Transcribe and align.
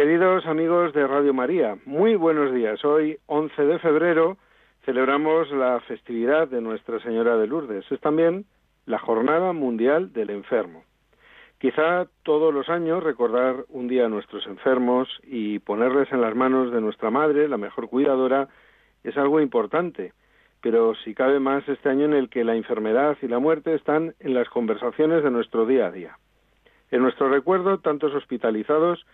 Queridos 0.00 0.46
amigos 0.46 0.94
de 0.94 1.06
Radio 1.06 1.34
María, 1.34 1.76
muy 1.84 2.14
buenos 2.16 2.54
días. 2.54 2.82
Hoy, 2.86 3.18
11 3.26 3.66
de 3.66 3.78
febrero, 3.80 4.38
celebramos 4.86 5.50
la 5.50 5.78
festividad 5.80 6.48
de 6.48 6.62
Nuestra 6.62 7.00
Señora 7.00 7.36
de 7.36 7.46
Lourdes. 7.46 7.84
Es 7.92 8.00
también 8.00 8.46
la 8.86 8.98
Jornada 8.98 9.52
Mundial 9.52 10.14
del 10.14 10.30
Enfermo. 10.30 10.84
Quizá 11.58 12.06
todos 12.22 12.54
los 12.54 12.70
años 12.70 13.04
recordar 13.04 13.66
un 13.68 13.88
día 13.88 14.06
a 14.06 14.08
nuestros 14.08 14.46
enfermos 14.46 15.06
y 15.22 15.58
ponerles 15.58 16.10
en 16.12 16.22
las 16.22 16.34
manos 16.34 16.72
de 16.72 16.80
nuestra 16.80 17.10
Madre, 17.10 17.46
la 17.46 17.58
mejor 17.58 17.90
cuidadora, 17.90 18.48
es 19.04 19.18
algo 19.18 19.38
importante, 19.38 20.14
pero 20.62 20.94
si 20.94 21.12
cabe 21.12 21.40
más 21.40 21.68
este 21.68 21.90
año 21.90 22.06
en 22.06 22.14
el 22.14 22.30
que 22.30 22.42
la 22.42 22.56
enfermedad 22.56 23.18
y 23.20 23.28
la 23.28 23.38
muerte 23.38 23.74
están 23.74 24.14
en 24.18 24.32
las 24.32 24.48
conversaciones 24.48 25.22
de 25.22 25.30
nuestro 25.30 25.66
día 25.66 25.88
a 25.88 25.90
día. 25.90 26.16
En 26.90 27.02
nuestro 27.02 27.28
recuerdo, 27.28 27.80
tantos 27.80 28.14
hospitalizados 28.14 29.04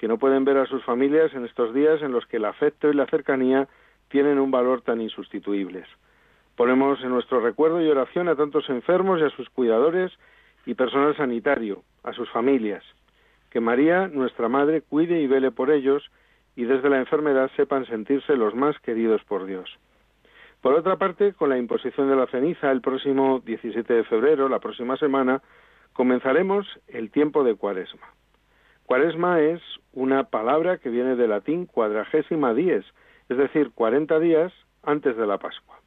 que 0.00 0.08
no 0.08 0.16
pueden 0.16 0.46
ver 0.46 0.56
a 0.56 0.64
sus 0.64 0.82
familias 0.82 1.34
en 1.34 1.44
estos 1.44 1.74
días 1.74 2.00
en 2.00 2.10
los 2.10 2.24
que 2.24 2.38
el 2.38 2.46
afecto 2.46 2.88
y 2.88 2.94
la 2.94 3.04
cercanía 3.04 3.68
tienen 4.08 4.38
un 4.38 4.50
valor 4.50 4.80
tan 4.80 5.02
insustituibles. 5.02 5.86
Ponemos 6.56 7.02
en 7.02 7.10
nuestro 7.10 7.40
recuerdo 7.40 7.82
y 7.82 7.88
oración 7.88 8.26
a 8.28 8.34
tantos 8.34 8.70
enfermos 8.70 9.20
y 9.20 9.24
a 9.24 9.36
sus 9.36 9.50
cuidadores 9.50 10.10
y 10.64 10.72
personal 10.72 11.14
sanitario, 11.18 11.82
a 12.02 12.14
sus 12.14 12.30
familias. 12.30 12.82
Que 13.50 13.60
María, 13.60 14.08
nuestra 14.08 14.48
Madre, 14.48 14.80
cuide 14.80 15.20
y 15.20 15.26
vele 15.26 15.50
por 15.50 15.70
ellos 15.70 16.10
y 16.56 16.64
desde 16.64 16.88
la 16.88 16.96
enfermedad 16.96 17.50
sepan 17.54 17.84
sentirse 17.84 18.36
los 18.36 18.54
más 18.54 18.78
queridos 18.80 19.22
por 19.24 19.44
Dios. 19.44 19.68
Por 20.62 20.72
otra 20.72 20.96
parte, 20.96 21.34
con 21.34 21.50
la 21.50 21.58
imposición 21.58 22.08
de 22.08 22.16
la 22.16 22.26
ceniza 22.28 22.70
el 22.70 22.80
próximo 22.80 23.42
17 23.44 23.92
de 23.92 24.04
febrero, 24.04 24.48
la 24.48 24.60
próxima 24.60 24.96
semana, 24.96 25.42
comenzaremos 25.92 26.66
el 26.88 27.10
tiempo 27.10 27.44
de 27.44 27.54
Cuaresma. 27.54 28.08
Cuaresma 28.90 29.40
es 29.40 29.62
una 29.92 30.24
palabra 30.24 30.78
que 30.78 30.88
viene 30.88 31.14
del 31.14 31.30
latín 31.30 31.66
cuadragésima 31.66 32.54
dies, 32.54 32.84
es 33.28 33.36
decir, 33.36 33.70
cuarenta 33.72 34.18
días 34.18 34.52
antes 34.82 35.16
de 35.16 35.28
la 35.28 35.38
Pascua. 35.38 35.78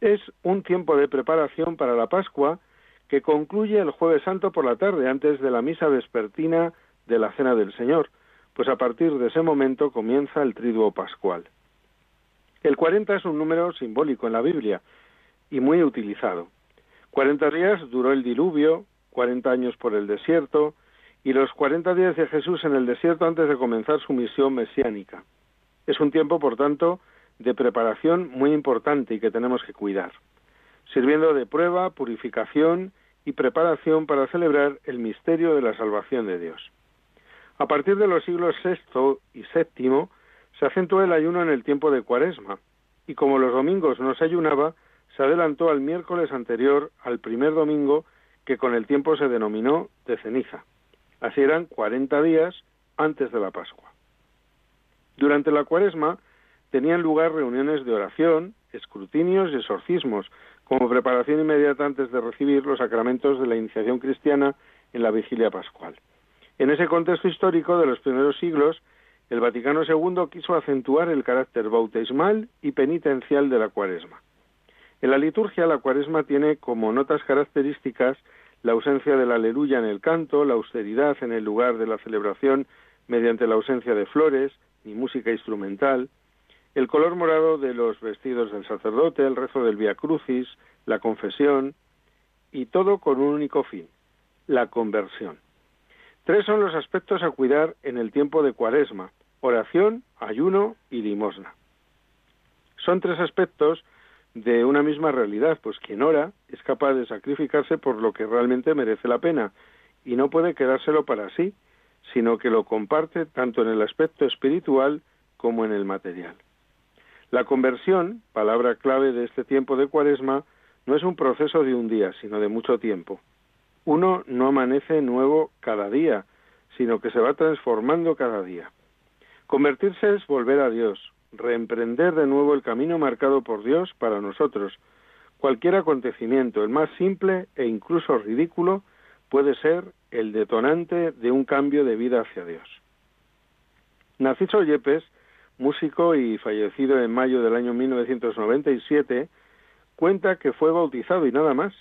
Es 0.00 0.22
un 0.42 0.62
tiempo 0.62 0.96
de 0.96 1.06
preparación 1.06 1.76
para 1.76 1.94
la 1.94 2.06
Pascua 2.06 2.60
que 3.08 3.20
concluye 3.20 3.78
el 3.78 3.90
jueves 3.90 4.22
santo 4.22 4.52
por 4.52 4.64
la 4.64 4.76
tarde, 4.76 5.06
antes 5.06 5.38
de 5.38 5.50
la 5.50 5.60
misa 5.60 5.86
vespertina 5.88 6.72
de 7.06 7.18
la 7.18 7.30
Cena 7.32 7.54
del 7.54 7.76
Señor, 7.76 8.08
pues 8.54 8.68
a 8.68 8.76
partir 8.76 9.12
de 9.18 9.26
ese 9.26 9.42
momento 9.42 9.90
comienza 9.90 10.40
el 10.40 10.54
triduo 10.54 10.92
pascual. 10.92 11.44
El 12.62 12.78
cuarenta 12.78 13.16
es 13.16 13.26
un 13.26 13.36
número 13.36 13.74
simbólico 13.74 14.26
en 14.26 14.32
la 14.32 14.40
Biblia 14.40 14.80
y 15.50 15.60
muy 15.60 15.82
utilizado. 15.82 16.48
Cuarenta 17.10 17.50
días 17.50 17.82
duró 17.90 18.12
el 18.12 18.22
diluvio, 18.22 18.86
cuarenta 19.10 19.50
años 19.50 19.76
por 19.76 19.92
el 19.92 20.06
desierto, 20.06 20.74
y 21.24 21.32
los 21.32 21.50
40 21.54 21.94
días 21.94 22.14
de 22.16 22.26
Jesús 22.26 22.62
en 22.64 22.74
el 22.74 22.84
desierto 22.84 23.24
antes 23.24 23.48
de 23.48 23.56
comenzar 23.56 23.98
su 24.00 24.12
misión 24.12 24.54
mesiánica. 24.54 25.24
Es 25.86 25.98
un 25.98 26.10
tiempo, 26.10 26.38
por 26.38 26.56
tanto, 26.56 27.00
de 27.38 27.54
preparación 27.54 28.28
muy 28.28 28.52
importante 28.52 29.14
y 29.14 29.20
que 29.20 29.30
tenemos 29.30 29.62
que 29.64 29.72
cuidar, 29.72 30.12
sirviendo 30.92 31.32
de 31.32 31.46
prueba, 31.46 31.90
purificación 31.90 32.92
y 33.24 33.32
preparación 33.32 34.06
para 34.06 34.26
celebrar 34.28 34.78
el 34.84 34.98
misterio 34.98 35.54
de 35.54 35.62
la 35.62 35.74
salvación 35.76 36.26
de 36.26 36.38
Dios. 36.38 36.70
A 37.58 37.66
partir 37.66 37.96
de 37.96 38.06
los 38.06 38.22
siglos 38.24 38.54
VI 38.62 39.18
y 39.32 39.44
VII 39.54 40.08
se 40.58 40.66
acentuó 40.66 41.02
el 41.02 41.12
ayuno 41.12 41.42
en 41.42 41.48
el 41.48 41.64
tiempo 41.64 41.90
de 41.90 42.02
Cuaresma, 42.02 42.58
y 43.06 43.14
como 43.14 43.38
los 43.38 43.52
domingos 43.52 43.98
no 43.98 44.14
se 44.14 44.24
ayunaba, 44.24 44.74
se 45.16 45.22
adelantó 45.22 45.70
al 45.70 45.80
miércoles 45.80 46.32
anterior 46.32 46.90
al 47.02 47.18
primer 47.18 47.54
domingo 47.54 48.04
que 48.44 48.58
con 48.58 48.74
el 48.74 48.86
tiempo 48.86 49.16
se 49.16 49.28
denominó 49.28 49.88
de 50.06 50.18
ceniza. 50.18 50.64
Así 51.24 51.40
eran 51.40 51.64
40 51.64 52.20
días 52.20 52.54
antes 52.98 53.32
de 53.32 53.40
la 53.40 53.50
Pascua. 53.50 53.90
Durante 55.16 55.50
la 55.50 55.64
cuaresma 55.64 56.18
tenían 56.68 57.00
lugar 57.00 57.32
reuniones 57.32 57.86
de 57.86 57.94
oración, 57.94 58.52
escrutinios 58.74 59.50
y 59.50 59.56
exorcismos, 59.56 60.30
como 60.64 60.86
preparación 60.86 61.40
inmediata 61.40 61.86
antes 61.86 62.12
de 62.12 62.20
recibir 62.20 62.66
los 62.66 62.76
sacramentos 62.76 63.40
de 63.40 63.46
la 63.46 63.56
iniciación 63.56 64.00
cristiana 64.00 64.54
en 64.92 65.02
la 65.02 65.10
vigilia 65.10 65.50
pascual. 65.50 65.94
En 66.58 66.68
ese 66.68 66.88
contexto 66.88 67.26
histórico 67.26 67.78
de 67.78 67.86
los 67.86 68.00
primeros 68.00 68.36
siglos, 68.36 68.82
el 69.30 69.40
Vaticano 69.40 69.82
II 69.82 70.28
quiso 70.30 70.54
acentuar 70.54 71.08
el 71.08 71.24
carácter 71.24 71.70
bautismal 71.70 72.50
y 72.60 72.72
penitencial 72.72 73.48
de 73.48 73.60
la 73.60 73.70
cuaresma. 73.70 74.20
En 75.00 75.10
la 75.10 75.16
liturgia, 75.16 75.66
la 75.66 75.78
cuaresma 75.78 76.24
tiene 76.24 76.58
como 76.58 76.92
notas 76.92 77.24
características 77.24 78.18
la 78.64 78.72
ausencia 78.72 79.14
del 79.16 79.30
aleluya 79.30 79.78
en 79.78 79.84
el 79.84 80.00
canto, 80.00 80.44
la 80.44 80.54
austeridad 80.54 81.18
en 81.20 81.32
el 81.32 81.44
lugar 81.44 81.76
de 81.76 81.86
la 81.86 81.98
celebración 81.98 82.66
mediante 83.06 83.46
la 83.46 83.56
ausencia 83.56 83.94
de 83.94 84.06
flores 84.06 84.52
ni 84.84 84.94
música 84.94 85.30
instrumental, 85.30 86.08
el 86.74 86.88
color 86.88 87.14
morado 87.14 87.58
de 87.58 87.74
los 87.74 88.00
vestidos 88.00 88.50
del 88.52 88.66
sacerdote, 88.66 89.24
el 89.24 89.36
rezo 89.36 89.62
del 89.62 89.76
Via 89.76 89.94
Crucis, 89.94 90.48
la 90.86 90.98
confesión, 90.98 91.74
y 92.52 92.64
todo 92.64 92.98
con 92.98 93.20
un 93.20 93.34
único 93.34 93.64
fin, 93.64 93.86
la 94.46 94.68
conversión. 94.68 95.38
Tres 96.24 96.46
son 96.46 96.60
los 96.60 96.74
aspectos 96.74 97.22
a 97.22 97.30
cuidar 97.32 97.76
en 97.82 97.98
el 97.98 98.12
tiempo 98.12 98.42
de 98.42 98.54
cuaresma, 98.54 99.12
oración, 99.40 100.04
ayuno 100.18 100.74
y 100.90 101.02
limosna. 101.02 101.54
Son 102.78 103.00
tres 103.00 103.20
aspectos 103.20 103.84
de 104.34 104.64
una 104.64 104.82
misma 104.82 105.12
realidad, 105.12 105.58
pues 105.62 105.78
quien 105.78 106.02
ora 106.02 106.32
es 106.48 106.62
capaz 106.62 106.94
de 106.94 107.06
sacrificarse 107.06 107.78
por 107.78 108.00
lo 108.02 108.12
que 108.12 108.26
realmente 108.26 108.74
merece 108.74 109.08
la 109.08 109.18
pena 109.18 109.52
y 110.04 110.16
no 110.16 110.28
puede 110.28 110.54
quedárselo 110.54 111.04
para 111.04 111.30
sí, 111.30 111.54
sino 112.12 112.36
que 112.38 112.50
lo 112.50 112.64
comparte 112.64 113.26
tanto 113.26 113.62
en 113.62 113.68
el 113.68 113.80
aspecto 113.80 114.26
espiritual 114.26 115.02
como 115.36 115.64
en 115.64 115.72
el 115.72 115.84
material. 115.84 116.34
La 117.30 117.44
conversión, 117.44 118.22
palabra 118.32 118.76
clave 118.76 119.12
de 119.12 119.24
este 119.24 119.44
tiempo 119.44 119.76
de 119.76 119.86
Cuaresma, 119.86 120.44
no 120.86 120.96
es 120.96 121.02
un 121.02 121.16
proceso 121.16 121.62
de 121.62 121.74
un 121.74 121.88
día, 121.88 122.12
sino 122.20 122.40
de 122.40 122.48
mucho 122.48 122.78
tiempo. 122.78 123.20
Uno 123.84 124.22
no 124.26 124.48
amanece 124.48 125.00
nuevo 125.00 125.50
cada 125.60 125.88
día, 125.90 126.26
sino 126.76 127.00
que 127.00 127.10
se 127.10 127.20
va 127.20 127.34
transformando 127.34 128.16
cada 128.16 128.42
día. 128.42 128.70
Convertirse 129.46 130.14
es 130.14 130.26
volver 130.26 130.60
a 130.60 130.70
Dios, 130.70 131.12
reemprender 131.36 132.14
de 132.14 132.26
nuevo 132.26 132.54
el 132.54 132.62
camino 132.62 132.98
marcado 132.98 133.42
por 133.42 133.62
Dios 133.62 133.92
para 133.98 134.20
nosotros. 134.20 134.72
Cualquier 135.38 135.76
acontecimiento, 135.76 136.62
el 136.62 136.70
más 136.70 136.88
simple 136.96 137.46
e 137.56 137.66
incluso 137.66 138.18
ridículo, 138.18 138.82
puede 139.28 139.54
ser 139.56 139.84
el 140.10 140.32
detonante 140.32 141.12
de 141.12 141.30
un 141.30 141.44
cambio 141.44 141.84
de 141.84 141.96
vida 141.96 142.20
hacia 142.20 142.44
Dios. 142.44 142.68
Narciso 144.18 144.62
Yepes, 144.62 145.04
músico 145.58 146.14
y 146.14 146.38
fallecido 146.38 147.02
en 147.02 147.10
mayo 147.10 147.42
del 147.42 147.56
año 147.56 147.74
1997, 147.74 149.28
cuenta 149.96 150.36
que 150.36 150.52
fue 150.52 150.70
bautizado 150.70 151.26
y 151.26 151.32
nada 151.32 151.52
más. 151.54 151.74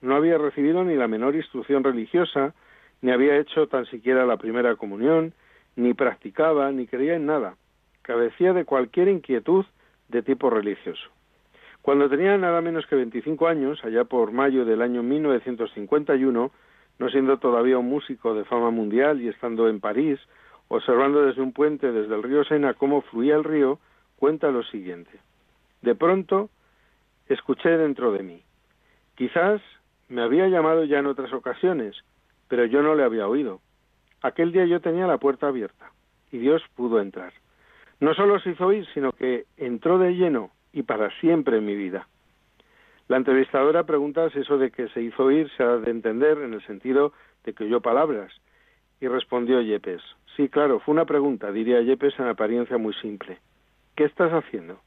No 0.00 0.14
había 0.14 0.38
recibido 0.38 0.84
ni 0.84 0.94
la 0.94 1.08
menor 1.08 1.36
instrucción 1.36 1.84
religiosa, 1.84 2.54
ni 3.02 3.12
había 3.12 3.38
hecho 3.38 3.66
tan 3.68 3.86
siquiera 3.86 4.26
la 4.26 4.36
primera 4.36 4.76
comunión, 4.76 5.32
ni 5.74 5.94
practicaba, 5.94 6.70
ni 6.72 6.86
creía 6.86 7.14
en 7.14 7.26
nada 7.26 7.56
cabecía 8.06 8.52
de 8.52 8.64
cualquier 8.64 9.08
inquietud 9.08 9.66
de 10.08 10.22
tipo 10.22 10.48
religioso. 10.48 11.10
Cuando 11.82 12.08
tenía 12.08 12.38
nada 12.38 12.60
menos 12.60 12.86
que 12.86 12.94
25 12.94 13.48
años, 13.48 13.84
allá 13.84 14.04
por 14.04 14.30
mayo 14.30 14.64
del 14.64 14.80
año 14.80 15.02
1951, 15.02 16.52
no 16.98 17.08
siendo 17.10 17.38
todavía 17.38 17.78
un 17.78 17.88
músico 17.88 18.32
de 18.34 18.44
fama 18.44 18.70
mundial 18.70 19.20
y 19.20 19.28
estando 19.28 19.68
en 19.68 19.80
París, 19.80 20.20
observando 20.68 21.22
desde 21.22 21.42
un 21.42 21.52
puente 21.52 21.90
desde 21.90 22.14
el 22.14 22.22
río 22.22 22.44
Sena 22.44 22.74
cómo 22.74 23.02
fluía 23.02 23.34
el 23.34 23.42
río, 23.42 23.80
cuenta 24.14 24.52
lo 24.52 24.62
siguiente. 24.62 25.18
De 25.82 25.96
pronto, 25.96 26.48
escuché 27.28 27.70
dentro 27.70 28.12
de 28.12 28.22
mí. 28.22 28.42
Quizás 29.16 29.60
me 30.08 30.22
había 30.22 30.46
llamado 30.46 30.84
ya 30.84 31.00
en 31.00 31.06
otras 31.06 31.32
ocasiones, 31.32 31.96
pero 32.46 32.66
yo 32.66 32.82
no 32.82 32.94
le 32.94 33.02
había 33.02 33.26
oído. 33.26 33.60
Aquel 34.22 34.52
día 34.52 34.64
yo 34.64 34.80
tenía 34.80 35.08
la 35.08 35.18
puerta 35.18 35.48
abierta 35.48 35.90
y 36.30 36.38
Dios 36.38 36.62
pudo 36.76 37.00
entrar. 37.00 37.32
No 38.00 38.14
solo 38.14 38.38
se 38.40 38.50
hizo 38.50 38.66
oír, 38.66 38.86
sino 38.92 39.12
que 39.12 39.46
entró 39.56 39.98
de 39.98 40.12
lleno 40.12 40.50
y 40.72 40.82
para 40.82 41.10
siempre 41.20 41.58
en 41.58 41.66
mi 41.66 41.74
vida. 41.74 42.06
La 43.08 43.16
entrevistadora 43.16 43.84
pregunta 43.84 44.28
si 44.30 44.40
eso 44.40 44.58
de 44.58 44.70
que 44.70 44.88
se 44.88 45.00
hizo 45.00 45.24
oír 45.24 45.48
se 45.56 45.62
ha 45.62 45.76
de 45.76 45.90
entender 45.90 46.38
en 46.38 46.54
el 46.54 46.66
sentido 46.66 47.12
de 47.44 47.54
que 47.54 47.64
oyó 47.64 47.80
palabras. 47.80 48.32
Y 49.00 49.08
respondió 49.08 49.60
Yepes. 49.60 50.02
Sí, 50.36 50.48
claro, 50.48 50.80
fue 50.80 50.92
una 50.92 51.04
pregunta, 51.04 51.52
diría 51.52 51.80
Yepes 51.80 52.18
en 52.18 52.26
apariencia 52.26 52.78
muy 52.78 52.94
simple. 52.94 53.38
¿Qué 53.94 54.04
estás 54.04 54.32
haciendo? 54.32 54.80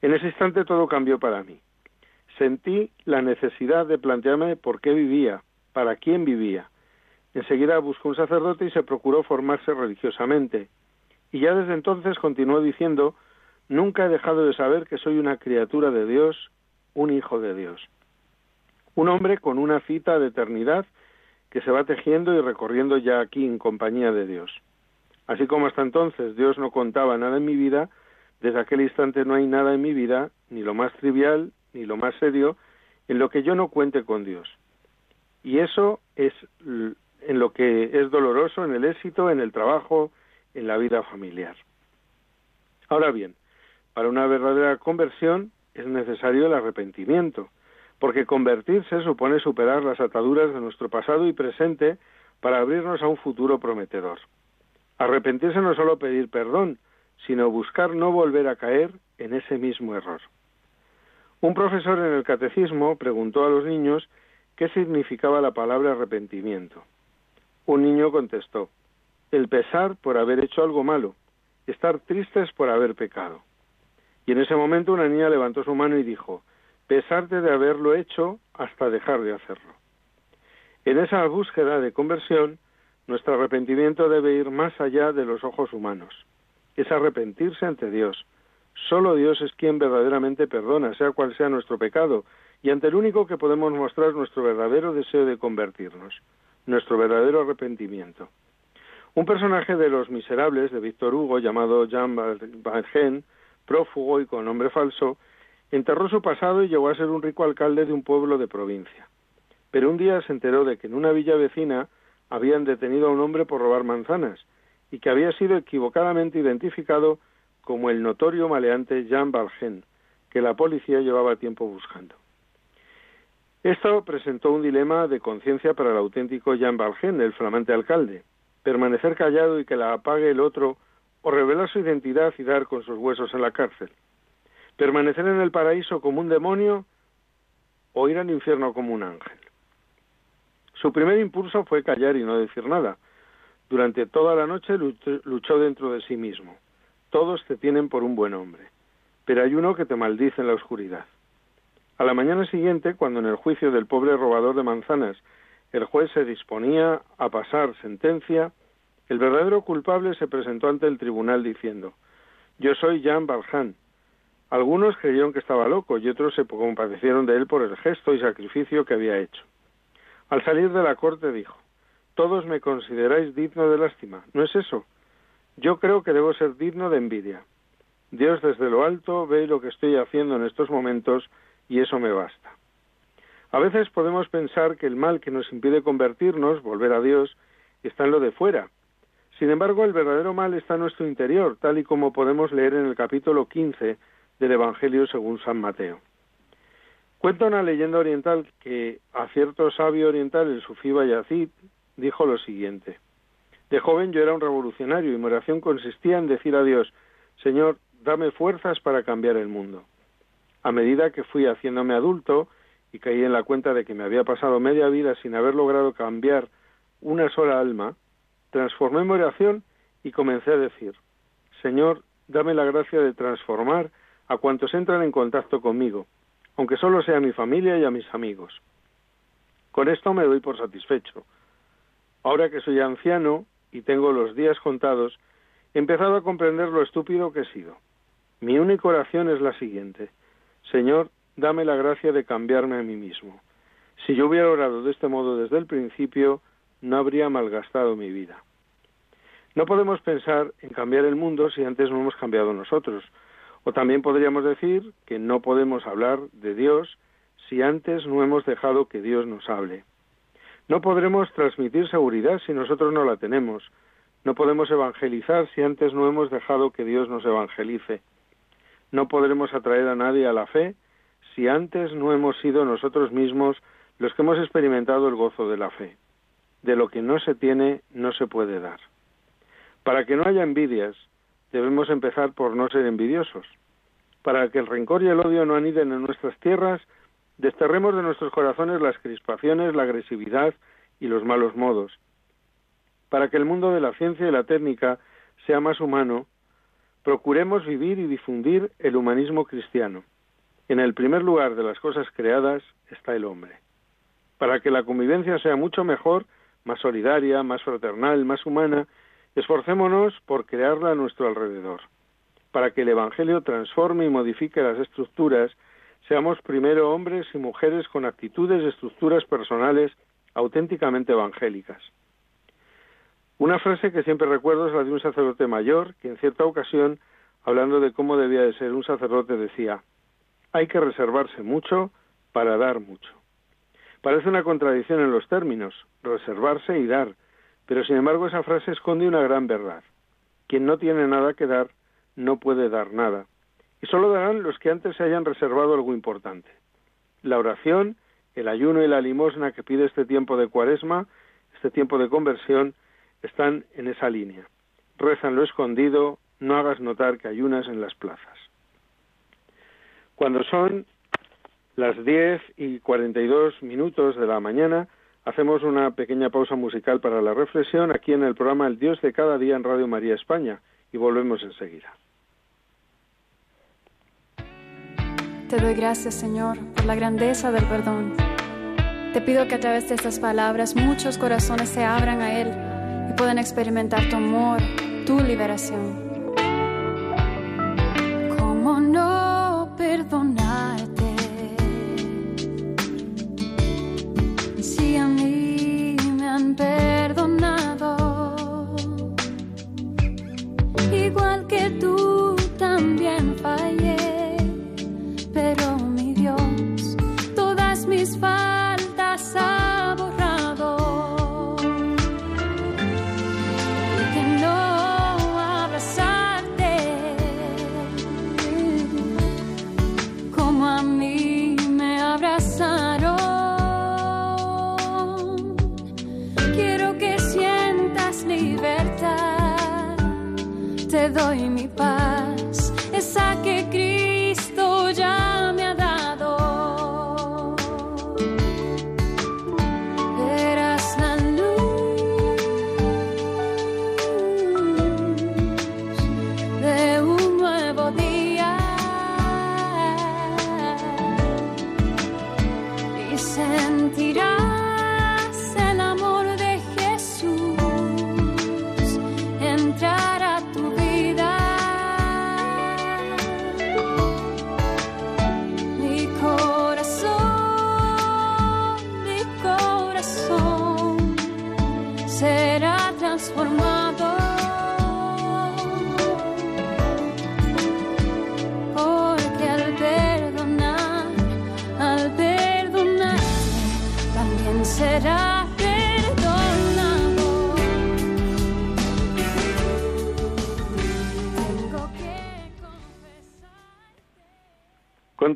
En 0.00 0.14
ese 0.14 0.26
instante 0.26 0.64
todo 0.64 0.88
cambió 0.88 1.18
para 1.18 1.44
mí. 1.44 1.60
Sentí 2.38 2.90
la 3.04 3.22
necesidad 3.22 3.86
de 3.86 3.98
plantearme 3.98 4.56
por 4.56 4.80
qué 4.80 4.92
vivía, 4.92 5.42
para 5.72 5.96
quién 5.96 6.24
vivía. 6.24 6.68
Enseguida 7.34 7.78
buscó 7.78 8.08
un 8.08 8.16
sacerdote 8.16 8.64
y 8.64 8.70
se 8.70 8.82
procuró 8.82 9.22
formarse 9.22 9.72
religiosamente. 9.72 10.68
Y 11.32 11.40
ya 11.40 11.54
desde 11.54 11.74
entonces 11.74 12.18
continuó 12.18 12.60
diciendo, 12.60 13.16
nunca 13.68 14.04
he 14.04 14.08
dejado 14.08 14.46
de 14.46 14.52
saber 14.52 14.86
que 14.86 14.98
soy 14.98 15.18
una 15.18 15.38
criatura 15.38 15.90
de 15.90 16.06
Dios, 16.06 16.50
un 16.94 17.10
hijo 17.10 17.40
de 17.40 17.54
Dios. 17.54 17.80
Un 18.94 19.08
hombre 19.08 19.38
con 19.38 19.58
una 19.58 19.80
cita 19.80 20.18
de 20.18 20.28
eternidad 20.28 20.84
que 21.50 21.62
se 21.62 21.70
va 21.70 21.84
tejiendo 21.84 22.34
y 22.34 22.40
recorriendo 22.40 22.98
ya 22.98 23.20
aquí 23.20 23.44
en 23.46 23.58
compañía 23.58 24.12
de 24.12 24.26
Dios. 24.26 24.50
Así 25.26 25.46
como 25.46 25.66
hasta 25.66 25.82
entonces 25.82 26.36
Dios 26.36 26.58
no 26.58 26.70
contaba 26.70 27.16
nada 27.16 27.38
en 27.38 27.46
mi 27.46 27.56
vida, 27.56 27.88
desde 28.40 28.60
aquel 28.60 28.82
instante 28.82 29.24
no 29.24 29.34
hay 29.34 29.46
nada 29.46 29.72
en 29.74 29.80
mi 29.80 29.94
vida, 29.94 30.30
ni 30.50 30.62
lo 30.62 30.74
más 30.74 30.92
trivial, 30.94 31.52
ni 31.72 31.86
lo 31.86 31.96
más 31.96 32.14
serio, 32.16 32.56
en 33.08 33.18
lo 33.18 33.30
que 33.30 33.42
yo 33.42 33.54
no 33.54 33.68
cuente 33.68 34.04
con 34.04 34.24
Dios. 34.24 34.48
Y 35.42 35.58
eso 35.58 36.00
es 36.16 36.32
en 36.64 37.38
lo 37.38 37.52
que 37.52 37.84
es 38.00 38.10
doloroso, 38.10 38.64
en 38.64 38.74
el 38.74 38.84
éxito, 38.84 39.30
en 39.30 39.40
el 39.40 39.52
trabajo, 39.52 40.10
en 40.54 40.66
la 40.66 40.76
vida 40.76 41.02
familiar. 41.02 41.56
Ahora 42.88 43.10
bien, 43.10 43.34
para 43.94 44.08
una 44.08 44.26
verdadera 44.26 44.76
conversión 44.76 45.52
es 45.74 45.86
necesario 45.86 46.46
el 46.46 46.54
arrepentimiento, 46.54 47.48
porque 47.98 48.26
convertirse 48.26 49.02
supone 49.02 49.38
superar 49.38 49.84
las 49.84 50.00
ataduras 50.00 50.52
de 50.52 50.60
nuestro 50.60 50.88
pasado 50.88 51.26
y 51.26 51.32
presente 51.32 51.98
para 52.40 52.58
abrirnos 52.58 53.00
a 53.02 53.06
un 53.06 53.16
futuro 53.16 53.58
prometedor. 53.58 54.18
Arrepentirse 54.98 55.60
no 55.60 55.70
es 55.70 55.76
solo 55.76 55.98
pedir 55.98 56.28
perdón, 56.28 56.78
sino 57.26 57.50
buscar 57.50 57.94
no 57.94 58.10
volver 58.10 58.48
a 58.48 58.56
caer 58.56 58.90
en 59.18 59.34
ese 59.34 59.58
mismo 59.58 59.94
error. 59.94 60.20
Un 61.40 61.54
profesor 61.54 61.98
en 61.98 62.14
el 62.14 62.24
catecismo 62.24 62.96
preguntó 62.96 63.44
a 63.44 63.50
los 63.50 63.64
niños 63.64 64.08
qué 64.56 64.68
significaba 64.70 65.40
la 65.40 65.52
palabra 65.52 65.92
arrepentimiento. 65.92 66.82
Un 67.66 67.82
niño 67.82 68.10
contestó, 68.10 68.68
el 69.32 69.48
pesar 69.48 69.96
por 69.96 70.18
haber 70.18 70.44
hecho 70.44 70.62
algo 70.62 70.84
malo, 70.84 71.14
estar 71.66 71.98
tristes 72.00 72.52
por 72.52 72.68
haber 72.68 72.94
pecado. 72.94 73.42
Y 74.26 74.32
en 74.32 74.38
ese 74.38 74.54
momento 74.54 74.92
una 74.92 75.08
niña 75.08 75.30
levantó 75.30 75.64
su 75.64 75.74
mano 75.74 75.96
y 75.96 76.02
dijo, 76.02 76.44
pesarte 76.86 77.40
de 77.40 77.50
haberlo 77.50 77.94
hecho 77.94 78.38
hasta 78.52 78.90
dejar 78.90 79.22
de 79.22 79.32
hacerlo. 79.32 79.72
En 80.84 80.98
esa 80.98 81.24
búsqueda 81.26 81.80
de 81.80 81.92
conversión, 81.92 82.58
nuestro 83.06 83.34
arrepentimiento 83.34 84.08
debe 84.10 84.34
ir 84.34 84.50
más 84.50 84.78
allá 84.80 85.12
de 85.12 85.24
los 85.24 85.42
ojos 85.44 85.72
humanos. 85.72 86.14
Es 86.76 86.90
arrepentirse 86.92 87.64
ante 87.64 87.90
Dios. 87.90 88.26
Solo 88.88 89.14
Dios 89.14 89.40
es 89.40 89.52
quien 89.54 89.78
verdaderamente 89.78 90.46
perdona, 90.46 90.94
sea 90.94 91.12
cual 91.12 91.34
sea 91.36 91.48
nuestro 91.48 91.78
pecado, 91.78 92.24
y 92.62 92.70
ante 92.70 92.88
el 92.88 92.94
único 92.94 93.26
que 93.26 93.38
podemos 93.38 93.72
mostrar 93.72 94.12
nuestro 94.12 94.42
verdadero 94.42 94.92
deseo 94.92 95.24
de 95.24 95.38
convertirnos, 95.38 96.20
nuestro 96.66 96.98
verdadero 96.98 97.40
arrepentimiento. 97.40 98.28
Un 99.14 99.26
personaje 99.26 99.76
de 99.76 99.90
Los 99.90 100.08
Miserables 100.08 100.72
de 100.72 100.80
Víctor 100.80 101.14
Hugo, 101.14 101.38
llamado 101.38 101.84
Jean 101.84 102.16
Valjean, 102.16 103.24
prófugo 103.66 104.22
y 104.22 104.26
con 104.26 104.46
nombre 104.46 104.70
falso, 104.70 105.18
enterró 105.70 106.08
su 106.08 106.22
pasado 106.22 106.62
y 106.62 106.68
llegó 106.68 106.88
a 106.88 106.94
ser 106.94 107.10
un 107.10 107.20
rico 107.20 107.44
alcalde 107.44 107.84
de 107.84 107.92
un 107.92 108.04
pueblo 108.04 108.38
de 108.38 108.48
provincia. 108.48 109.08
Pero 109.70 109.90
un 109.90 109.98
día 109.98 110.22
se 110.22 110.32
enteró 110.32 110.64
de 110.64 110.78
que 110.78 110.86
en 110.86 110.94
una 110.94 111.12
villa 111.12 111.36
vecina 111.36 111.88
habían 112.30 112.64
detenido 112.64 113.08
a 113.08 113.10
un 113.10 113.20
hombre 113.20 113.44
por 113.44 113.60
robar 113.60 113.84
manzanas 113.84 114.40
y 114.90 114.98
que 114.98 115.10
había 115.10 115.30
sido 115.32 115.58
equivocadamente 115.58 116.38
identificado 116.38 117.18
como 117.60 117.90
el 117.90 118.02
notorio 118.02 118.48
maleante 118.48 119.04
Jean 119.04 119.30
Valjean, 119.30 119.84
que 120.30 120.40
la 120.40 120.54
policía 120.54 121.00
llevaba 121.00 121.36
tiempo 121.36 121.66
buscando. 121.66 122.14
Esto 123.62 124.06
presentó 124.06 124.52
un 124.52 124.62
dilema 124.62 125.06
de 125.06 125.20
conciencia 125.20 125.74
para 125.74 125.90
el 125.90 125.98
auténtico 125.98 126.54
Jean 126.54 126.78
Valjean, 126.78 127.20
el 127.20 127.34
flamante 127.34 127.74
alcalde, 127.74 128.24
permanecer 128.62 129.14
callado 129.16 129.58
y 129.60 129.64
que 129.64 129.76
la 129.76 129.92
apague 129.92 130.30
el 130.30 130.40
otro 130.40 130.76
o 131.22 131.30
revelar 131.30 131.68
su 131.70 131.80
identidad 131.80 132.34
y 132.38 132.42
dar 132.42 132.66
con 132.66 132.82
sus 132.82 132.98
huesos 132.98 133.32
en 133.34 133.42
la 133.42 133.50
cárcel 133.50 133.90
permanecer 134.76 135.26
en 135.26 135.40
el 135.40 135.50
paraíso 135.50 136.00
como 136.00 136.20
un 136.20 136.28
demonio 136.28 136.84
o 137.92 138.08
ir 138.08 138.18
al 138.18 138.30
infierno 138.30 138.72
como 138.72 138.94
un 138.94 139.02
ángel. 139.02 139.38
Su 140.74 140.92
primer 140.92 141.18
impulso 141.18 141.64
fue 141.64 141.84
callar 141.84 142.16
y 142.16 142.24
no 142.24 142.38
decir 142.38 142.66
nada. 142.66 142.96
Durante 143.68 144.06
toda 144.06 144.34
la 144.34 144.46
noche 144.46 144.76
luchó 144.76 145.58
dentro 145.58 145.92
de 145.92 146.00
sí 146.02 146.16
mismo. 146.16 146.56
Todos 147.10 147.44
te 147.46 147.56
tienen 147.56 147.88
por 147.88 148.02
un 148.02 148.16
buen 148.16 148.34
hombre, 148.34 148.64
pero 149.24 149.42
hay 149.42 149.54
uno 149.54 149.74
que 149.74 149.84
te 149.84 149.96
maldice 149.96 150.40
en 150.40 150.48
la 150.48 150.54
oscuridad. 150.54 151.06
A 151.98 152.04
la 152.04 152.14
mañana 152.14 152.46
siguiente, 152.46 152.94
cuando 152.94 153.20
en 153.20 153.26
el 153.26 153.36
juicio 153.36 153.70
del 153.70 153.86
pobre 153.86 154.16
robador 154.16 154.56
de 154.56 154.62
manzanas 154.62 155.16
el 155.72 155.84
juez 155.84 156.10
se 156.12 156.24
disponía 156.24 157.02
a 157.18 157.28
pasar 157.30 157.74
sentencia, 157.80 158.52
el 159.08 159.18
verdadero 159.18 159.62
culpable 159.62 160.14
se 160.14 160.28
presentó 160.28 160.68
ante 160.68 160.86
el 160.86 160.98
tribunal 160.98 161.42
diciendo 161.42 161.94
Yo 162.58 162.74
soy 162.74 163.00
Jean 163.00 163.26
Valjean, 163.26 163.74
algunos 164.52 164.98
creyeron 164.98 165.32
que 165.32 165.38
estaba 165.38 165.66
loco 165.66 165.96
y 165.96 166.10
otros 166.10 166.34
se 166.34 166.44
compadecieron 166.44 167.24
de 167.24 167.36
él 167.36 167.46
por 167.46 167.62
el 167.62 167.74
gesto 167.78 168.12
y 168.12 168.20
sacrificio 168.20 168.84
que 168.84 168.92
había 168.92 169.18
hecho. 169.18 169.42
Al 170.28 170.44
salir 170.44 170.70
de 170.70 170.82
la 170.82 170.94
corte 170.94 171.32
dijo, 171.32 171.56
Todos 172.14 172.44
me 172.44 172.60
consideráis 172.60 173.34
digno 173.34 173.70
de 173.70 173.78
lástima, 173.78 174.24
¿no 174.34 174.44
es 174.44 174.54
eso? 174.54 174.84
Yo 175.56 175.78
creo 175.80 176.02
que 176.02 176.12
debo 176.12 176.34
ser 176.34 176.56
digno 176.58 176.90
de 176.90 176.98
envidia. 176.98 177.44
Dios 178.10 178.42
desde 178.42 178.68
lo 178.68 178.84
alto 178.84 179.26
ve 179.26 179.46
lo 179.46 179.58
que 179.58 179.68
estoy 179.68 179.96
haciendo 179.96 180.36
en 180.36 180.44
estos 180.44 180.68
momentos 180.68 181.30
y 181.70 181.80
eso 181.80 181.98
me 181.98 182.12
basta. 182.12 182.50
A 183.52 183.58
veces 183.58 183.90
podemos 183.90 184.28
pensar 184.30 184.76
que 184.76 184.86
el 184.86 184.96
mal 184.96 185.20
que 185.20 185.30
nos 185.30 185.52
impide 185.52 185.82
convertirnos, 185.82 186.62
volver 186.62 186.92
a 186.94 187.02
Dios, 187.02 187.36
está 187.82 188.04
en 188.04 188.10
lo 188.10 188.18
de 188.18 188.32
fuera. 188.32 188.70
Sin 189.38 189.50
embargo, 189.50 189.84
el 189.84 189.92
verdadero 189.92 190.32
mal 190.32 190.54
está 190.54 190.74
en 190.74 190.80
nuestro 190.80 191.06
interior, 191.06 191.58
tal 191.60 191.76
y 191.76 191.84
como 191.84 192.14
podemos 192.14 192.50
leer 192.50 192.72
en 192.72 192.86
el 192.86 192.94
capítulo 192.94 193.46
15 193.46 193.98
del 194.38 194.52
Evangelio 194.52 195.06
según 195.06 195.38
San 195.40 195.60
Mateo. 195.60 196.00
Cuenta 197.18 197.46
una 197.46 197.62
leyenda 197.62 197.98
oriental 197.98 198.48
que 198.60 199.00
a 199.12 199.28
cierto 199.28 199.70
sabio 199.70 200.08
oriental, 200.08 200.50
el 200.50 200.62
sufí 200.62 200.90
Bayazid, 200.90 201.50
dijo 201.96 202.24
lo 202.24 202.38
siguiente. 202.38 202.98
De 203.68 203.80
joven 203.80 204.12
yo 204.12 204.22
era 204.22 204.32
un 204.32 204.40
revolucionario 204.40 205.12
y 205.12 205.18
mi 205.18 205.26
oración 205.26 205.60
consistía 205.60 206.18
en 206.18 206.26
decir 206.26 206.56
a 206.56 206.64
Dios, 206.64 206.92
Señor, 207.42 207.76
dame 208.02 208.30
fuerzas 208.30 208.80
para 208.80 209.02
cambiar 209.02 209.36
el 209.36 209.48
mundo. 209.48 209.84
A 210.62 210.72
medida 210.72 211.10
que 211.10 211.22
fui 211.22 211.46
haciéndome 211.46 211.94
adulto 211.94 212.48
y 212.92 212.98
caí 212.98 213.24
en 213.24 213.32
la 213.32 213.42
cuenta 213.42 213.72
de 213.74 213.84
que 213.84 213.94
me 213.94 214.04
había 214.04 214.24
pasado 214.24 214.60
media 214.60 214.88
vida 214.88 215.14
sin 215.22 215.34
haber 215.34 215.54
logrado 215.54 215.92
cambiar 215.94 216.48
una 217.00 217.28
sola 217.30 217.58
alma, 217.58 217.96
transformé 218.50 219.02
mi 219.04 219.12
oración 219.12 219.64
y 220.04 220.12
comencé 220.12 220.52
a 220.52 220.56
decir, 220.58 220.94
Señor, 221.62 222.02
dame 222.28 222.54
la 222.54 222.64
gracia 222.64 223.00
de 223.00 223.14
transformar 223.14 223.90
a 224.28 224.36
cuantos 224.36 224.72
entran 224.74 225.02
en 225.02 225.10
contacto 225.10 225.60
conmigo, 225.60 226.06
aunque 226.56 226.76
solo 226.76 227.02
sea 227.02 227.20
mi 227.20 227.32
familia 227.32 227.78
y 227.78 227.84
a 227.84 227.90
mis 227.90 228.06
amigos. 228.14 228.60
Con 229.70 229.88
esto 229.88 230.12
me 230.12 230.24
doy 230.24 230.40
por 230.40 230.58
satisfecho. 230.58 231.24
Ahora 232.22 232.50
que 232.50 232.60
soy 232.60 232.78
anciano 232.78 233.46
y 233.72 233.82
tengo 233.82 234.12
los 234.12 234.36
días 234.36 234.58
contados, 234.60 235.18
he 235.74 235.78
empezado 235.78 236.16
a 236.16 236.22
comprender 236.22 236.68
lo 236.68 236.82
estúpido 236.82 237.32
que 237.32 237.40
he 237.40 237.52
sido. 237.52 237.78
Mi 238.40 238.58
única 238.58 238.86
oración 238.88 239.30
es 239.30 239.40
la 239.40 239.58
siguiente. 239.58 240.10
Señor, 240.70 241.10
dame 241.36 241.64
la 241.64 241.76
gracia 241.76 242.12
de 242.12 242.24
cambiarme 242.24 242.76
a 242.76 242.82
mí 242.82 242.96
mismo. 242.96 243.40
Si 244.06 244.14
yo 244.14 244.26
hubiera 244.26 244.50
orado 244.50 244.82
de 244.82 244.90
este 244.90 245.08
modo 245.08 245.36
desde 245.36 245.58
el 245.58 245.66
principio, 245.66 246.40
no 246.80 246.96
habría 246.96 247.28
malgastado 247.28 247.96
mi 247.96 248.10
vida. 248.10 248.42
No 249.54 249.66
podemos 249.66 250.00
pensar 250.00 250.52
en 250.60 250.70
cambiar 250.70 251.04
el 251.04 251.16
mundo 251.16 251.50
si 251.50 251.62
antes 251.64 251.90
no 251.90 252.00
hemos 252.00 252.16
cambiado 252.16 252.52
nosotros, 252.52 253.04
o 253.64 253.72
también 253.72 254.02
podríamos 254.02 254.44
decir 254.44 254.92
que 255.06 255.18
no 255.18 255.40
podemos 255.40 255.86
hablar 255.86 256.18
de 256.32 256.54
Dios 256.54 256.98
si 257.48 257.62
antes 257.62 258.06
no 258.06 258.22
hemos 258.22 258.44
dejado 258.46 258.88
que 258.88 259.02
Dios 259.02 259.26
nos 259.26 259.48
hable. 259.48 259.84
No 260.68 260.80
podremos 260.80 261.32
transmitir 261.34 261.88
seguridad 261.88 262.40
si 262.46 262.52
nosotros 262.52 262.92
no 262.92 263.04
la 263.04 263.16
tenemos. 263.16 263.62
No 264.24 264.34
podemos 264.34 264.70
evangelizar 264.70 265.48
si 265.54 265.62
antes 265.62 265.92
no 265.92 266.08
hemos 266.08 266.30
dejado 266.30 266.70
que 266.70 266.84
Dios 266.84 267.08
nos 267.08 267.24
evangelice. 267.24 268.00
No 268.90 269.08
podremos 269.08 269.52
atraer 269.52 269.88
a 269.88 269.96
nadie 269.96 270.26
a 270.26 270.32
la 270.32 270.46
fe 270.46 270.74
si 271.34 271.48
antes 271.48 271.92
no 271.92 272.12
hemos 272.12 272.36
sido 272.40 272.64
nosotros 272.64 273.12
mismos 273.12 273.56
los 273.98 274.12
que 274.14 274.22
hemos 274.22 274.38
experimentado 274.38 275.08
el 275.08 275.14
gozo 275.14 275.48
de 275.48 275.56
la 275.56 275.70
fe. 275.70 275.96
De 276.62 276.76
lo 276.76 276.88
que 276.88 277.02
no 277.02 277.18
se 277.20 277.34
tiene 277.34 277.82
no 277.90 278.12
se 278.12 278.26
puede 278.26 278.60
dar. 278.60 278.80
Para 279.82 280.04
que 280.04 280.16
no 280.16 280.24
haya 280.24 280.42
envidias, 280.42 280.96
debemos 281.52 281.90
empezar 281.90 282.32
por 282.32 282.56
no 282.56 282.68
ser 282.68 282.86
envidiosos. 282.86 283.46
Para 284.22 284.48
que 284.50 284.58
el 284.58 284.66
rencor 284.66 285.02
y 285.02 285.08
el 285.08 285.20
odio 285.20 285.44
no 285.44 285.56
aniden 285.56 285.92
en 285.92 286.02
nuestras 286.02 286.38
tierras, 286.38 286.80
desterremos 287.38 287.94
de 287.94 288.02
nuestros 288.02 288.32
corazones 288.32 288.80
las 288.80 288.96
crispaciones, 288.98 289.74
la 289.74 289.82
agresividad 289.82 290.54
y 291.00 291.08
los 291.08 291.24
malos 291.24 291.56
modos. 291.56 291.98
Para 293.08 293.28
que 293.28 293.36
el 293.36 293.44
mundo 293.44 293.72
de 293.72 293.80
la 293.80 293.92
ciencia 293.94 294.28
y 294.28 294.30
la 294.30 294.44
técnica 294.44 294.98
sea 295.46 295.60
más 295.60 295.80
humano, 295.80 296.26
procuremos 297.02 297.66
vivir 297.66 297.98
y 297.98 298.06
difundir 298.06 298.70
el 298.78 298.96
humanismo 298.96 299.44
cristiano. 299.44 300.04
En 300.72 300.80
el 300.80 300.94
primer 300.94 301.22
lugar 301.22 301.54
de 301.54 301.62
las 301.62 301.78
cosas 301.80 302.06
creadas 302.16 302.62
está 302.90 303.14
el 303.14 303.26
hombre. 303.26 303.58
Para 304.38 304.60
que 304.60 304.70
la 304.70 304.84
convivencia 304.84 305.38
sea 305.40 305.54
mucho 305.54 305.84
mejor, 305.84 306.24
más 306.64 306.80
solidaria, 306.80 307.42
más 307.42 307.62
fraternal, 307.62 308.24
más 308.24 308.46
humana, 308.46 308.86
esforcémonos 309.34 310.18
por 310.24 310.46
crearla 310.46 310.92
a 310.92 310.94
nuestro 310.94 311.28
alrededor. 311.28 311.82
Para 312.52 312.70
que 312.70 312.80
el 312.80 312.88
Evangelio 312.88 313.42
transforme 313.42 314.06
y 314.06 314.08
modifique 314.08 314.62
las 314.62 314.78
estructuras, 314.78 315.52
seamos 316.08 316.40
primero 316.40 316.90
hombres 316.90 317.26
y 317.34 317.36
mujeres 317.36 317.86
con 317.88 318.06
actitudes 318.06 318.62
y 318.62 318.68
estructuras 318.68 319.26
personales 319.26 319.92
auténticamente 320.32 321.12
evangélicas. 321.12 321.82
Una 323.36 323.58
frase 323.58 323.92
que 323.92 324.04
siempre 324.04 324.26
recuerdo 324.26 324.68
es 324.68 324.72
la 324.72 324.84
de 324.84 324.92
un 324.92 325.00
sacerdote 325.00 325.46
mayor 325.46 325.96
que 325.96 326.08
en 326.08 326.16
cierta 326.16 326.46
ocasión, 326.46 326.98
hablando 327.44 327.78
de 327.78 327.92
cómo 327.92 328.16
debía 328.16 328.40
de 328.40 328.54
ser 328.54 328.72
un 328.72 328.84
sacerdote, 328.84 329.36
decía, 329.36 329.82
hay 330.52 330.66
que 330.66 330.80
reservarse 330.80 331.42
mucho 331.42 331.90
para 332.32 332.56
dar 332.56 332.80
mucho. 332.80 333.10
Parece 334.00 334.28
una 334.28 334.42
contradicción 334.42 335.00
en 335.00 335.12
los 335.12 335.28
términos, 335.28 335.74
reservarse 336.02 336.78
y 336.78 336.86
dar, 336.86 337.14
pero 337.66 337.84
sin 337.84 337.96
embargo 337.96 338.26
esa 338.26 338.42
frase 338.42 338.72
esconde 338.72 339.06
una 339.06 339.22
gran 339.22 339.46
verdad. 339.46 339.82
Quien 340.48 340.66
no 340.66 340.78
tiene 340.78 341.06
nada 341.06 341.34
que 341.34 341.46
dar, 341.46 341.68
no 342.16 342.38
puede 342.38 342.68
dar 342.68 342.92
nada. 342.92 343.26
Y 343.80 343.86
solo 343.86 344.10
darán 344.12 344.42
los 344.42 344.58
que 344.58 344.70
antes 344.70 344.96
se 344.96 345.04
hayan 345.04 345.24
reservado 345.24 345.74
algo 345.74 345.94
importante. 345.94 346.50
La 347.22 347.38
oración, 347.38 347.96
el 348.34 348.48
ayuno 348.48 348.82
y 348.82 348.88
la 348.88 349.00
limosna 349.00 349.52
que 349.52 349.62
pide 349.62 349.86
este 349.86 350.04
tiempo 350.04 350.36
de 350.36 350.48
cuaresma, 350.48 351.06
este 351.54 351.70
tiempo 351.70 351.98
de 351.98 352.08
conversión, 352.08 352.74
están 353.22 353.64
en 353.74 353.88
esa 353.88 354.10
línea. 354.10 354.46
Rezan 354.98 355.36
lo 355.36 355.44
escondido, 355.44 356.18
no 356.40 356.56
hagas 356.56 356.80
notar 356.80 357.18
que 357.18 357.28
ayunas 357.28 357.66
en 357.68 357.80
las 357.80 357.94
plazas. 357.94 358.38
Cuando 360.16 360.42
son 360.44 360.86
las 361.76 362.02
10 362.04 362.40
y 362.56 362.78
42 362.80 363.62
minutos 363.62 364.16
de 364.16 364.26
la 364.26 364.40
mañana, 364.40 364.88
hacemos 365.24 365.62
una 365.62 365.90
pequeña 365.92 366.30
pausa 366.30 366.54
musical 366.54 367.00
para 367.00 367.22
la 367.22 367.34
reflexión 367.34 367.90
aquí 367.92 368.12
en 368.12 368.22
el 368.22 368.34
programa 368.34 368.66
El 368.66 368.78
Dios 368.78 369.00
de 369.00 369.12
cada 369.12 369.38
día 369.38 369.56
en 369.56 369.64
Radio 369.64 369.86
María 369.86 370.14
España 370.14 370.60
y 370.92 370.98
volvemos 370.98 371.42
enseguida. 371.42 371.92
Te 375.48 375.60
doy 375.60 375.74
gracias, 375.74 376.14
Señor, 376.14 376.56
por 376.74 376.86
la 376.86 376.94
grandeza 376.94 377.52
del 377.52 377.64
perdón. 377.64 378.14
Te 379.12 379.20
pido 379.20 379.46
que 379.46 379.56
a 379.56 379.60
través 379.60 379.88
de 379.88 379.94
estas 379.94 380.18
palabras 380.18 380.74
muchos 380.74 381.18
corazones 381.18 381.68
se 381.68 381.84
abran 381.84 382.22
a 382.22 382.40
Él 382.40 382.48
y 383.10 383.12
puedan 383.12 383.36
experimentar 383.36 384.08
tu 384.08 384.16
amor, 384.16 384.58
tu 385.04 385.20
liberación. 385.20 386.12
¿Cómo 388.38 388.80
no 388.80 389.11
up 390.12 390.24
now. 390.24 390.41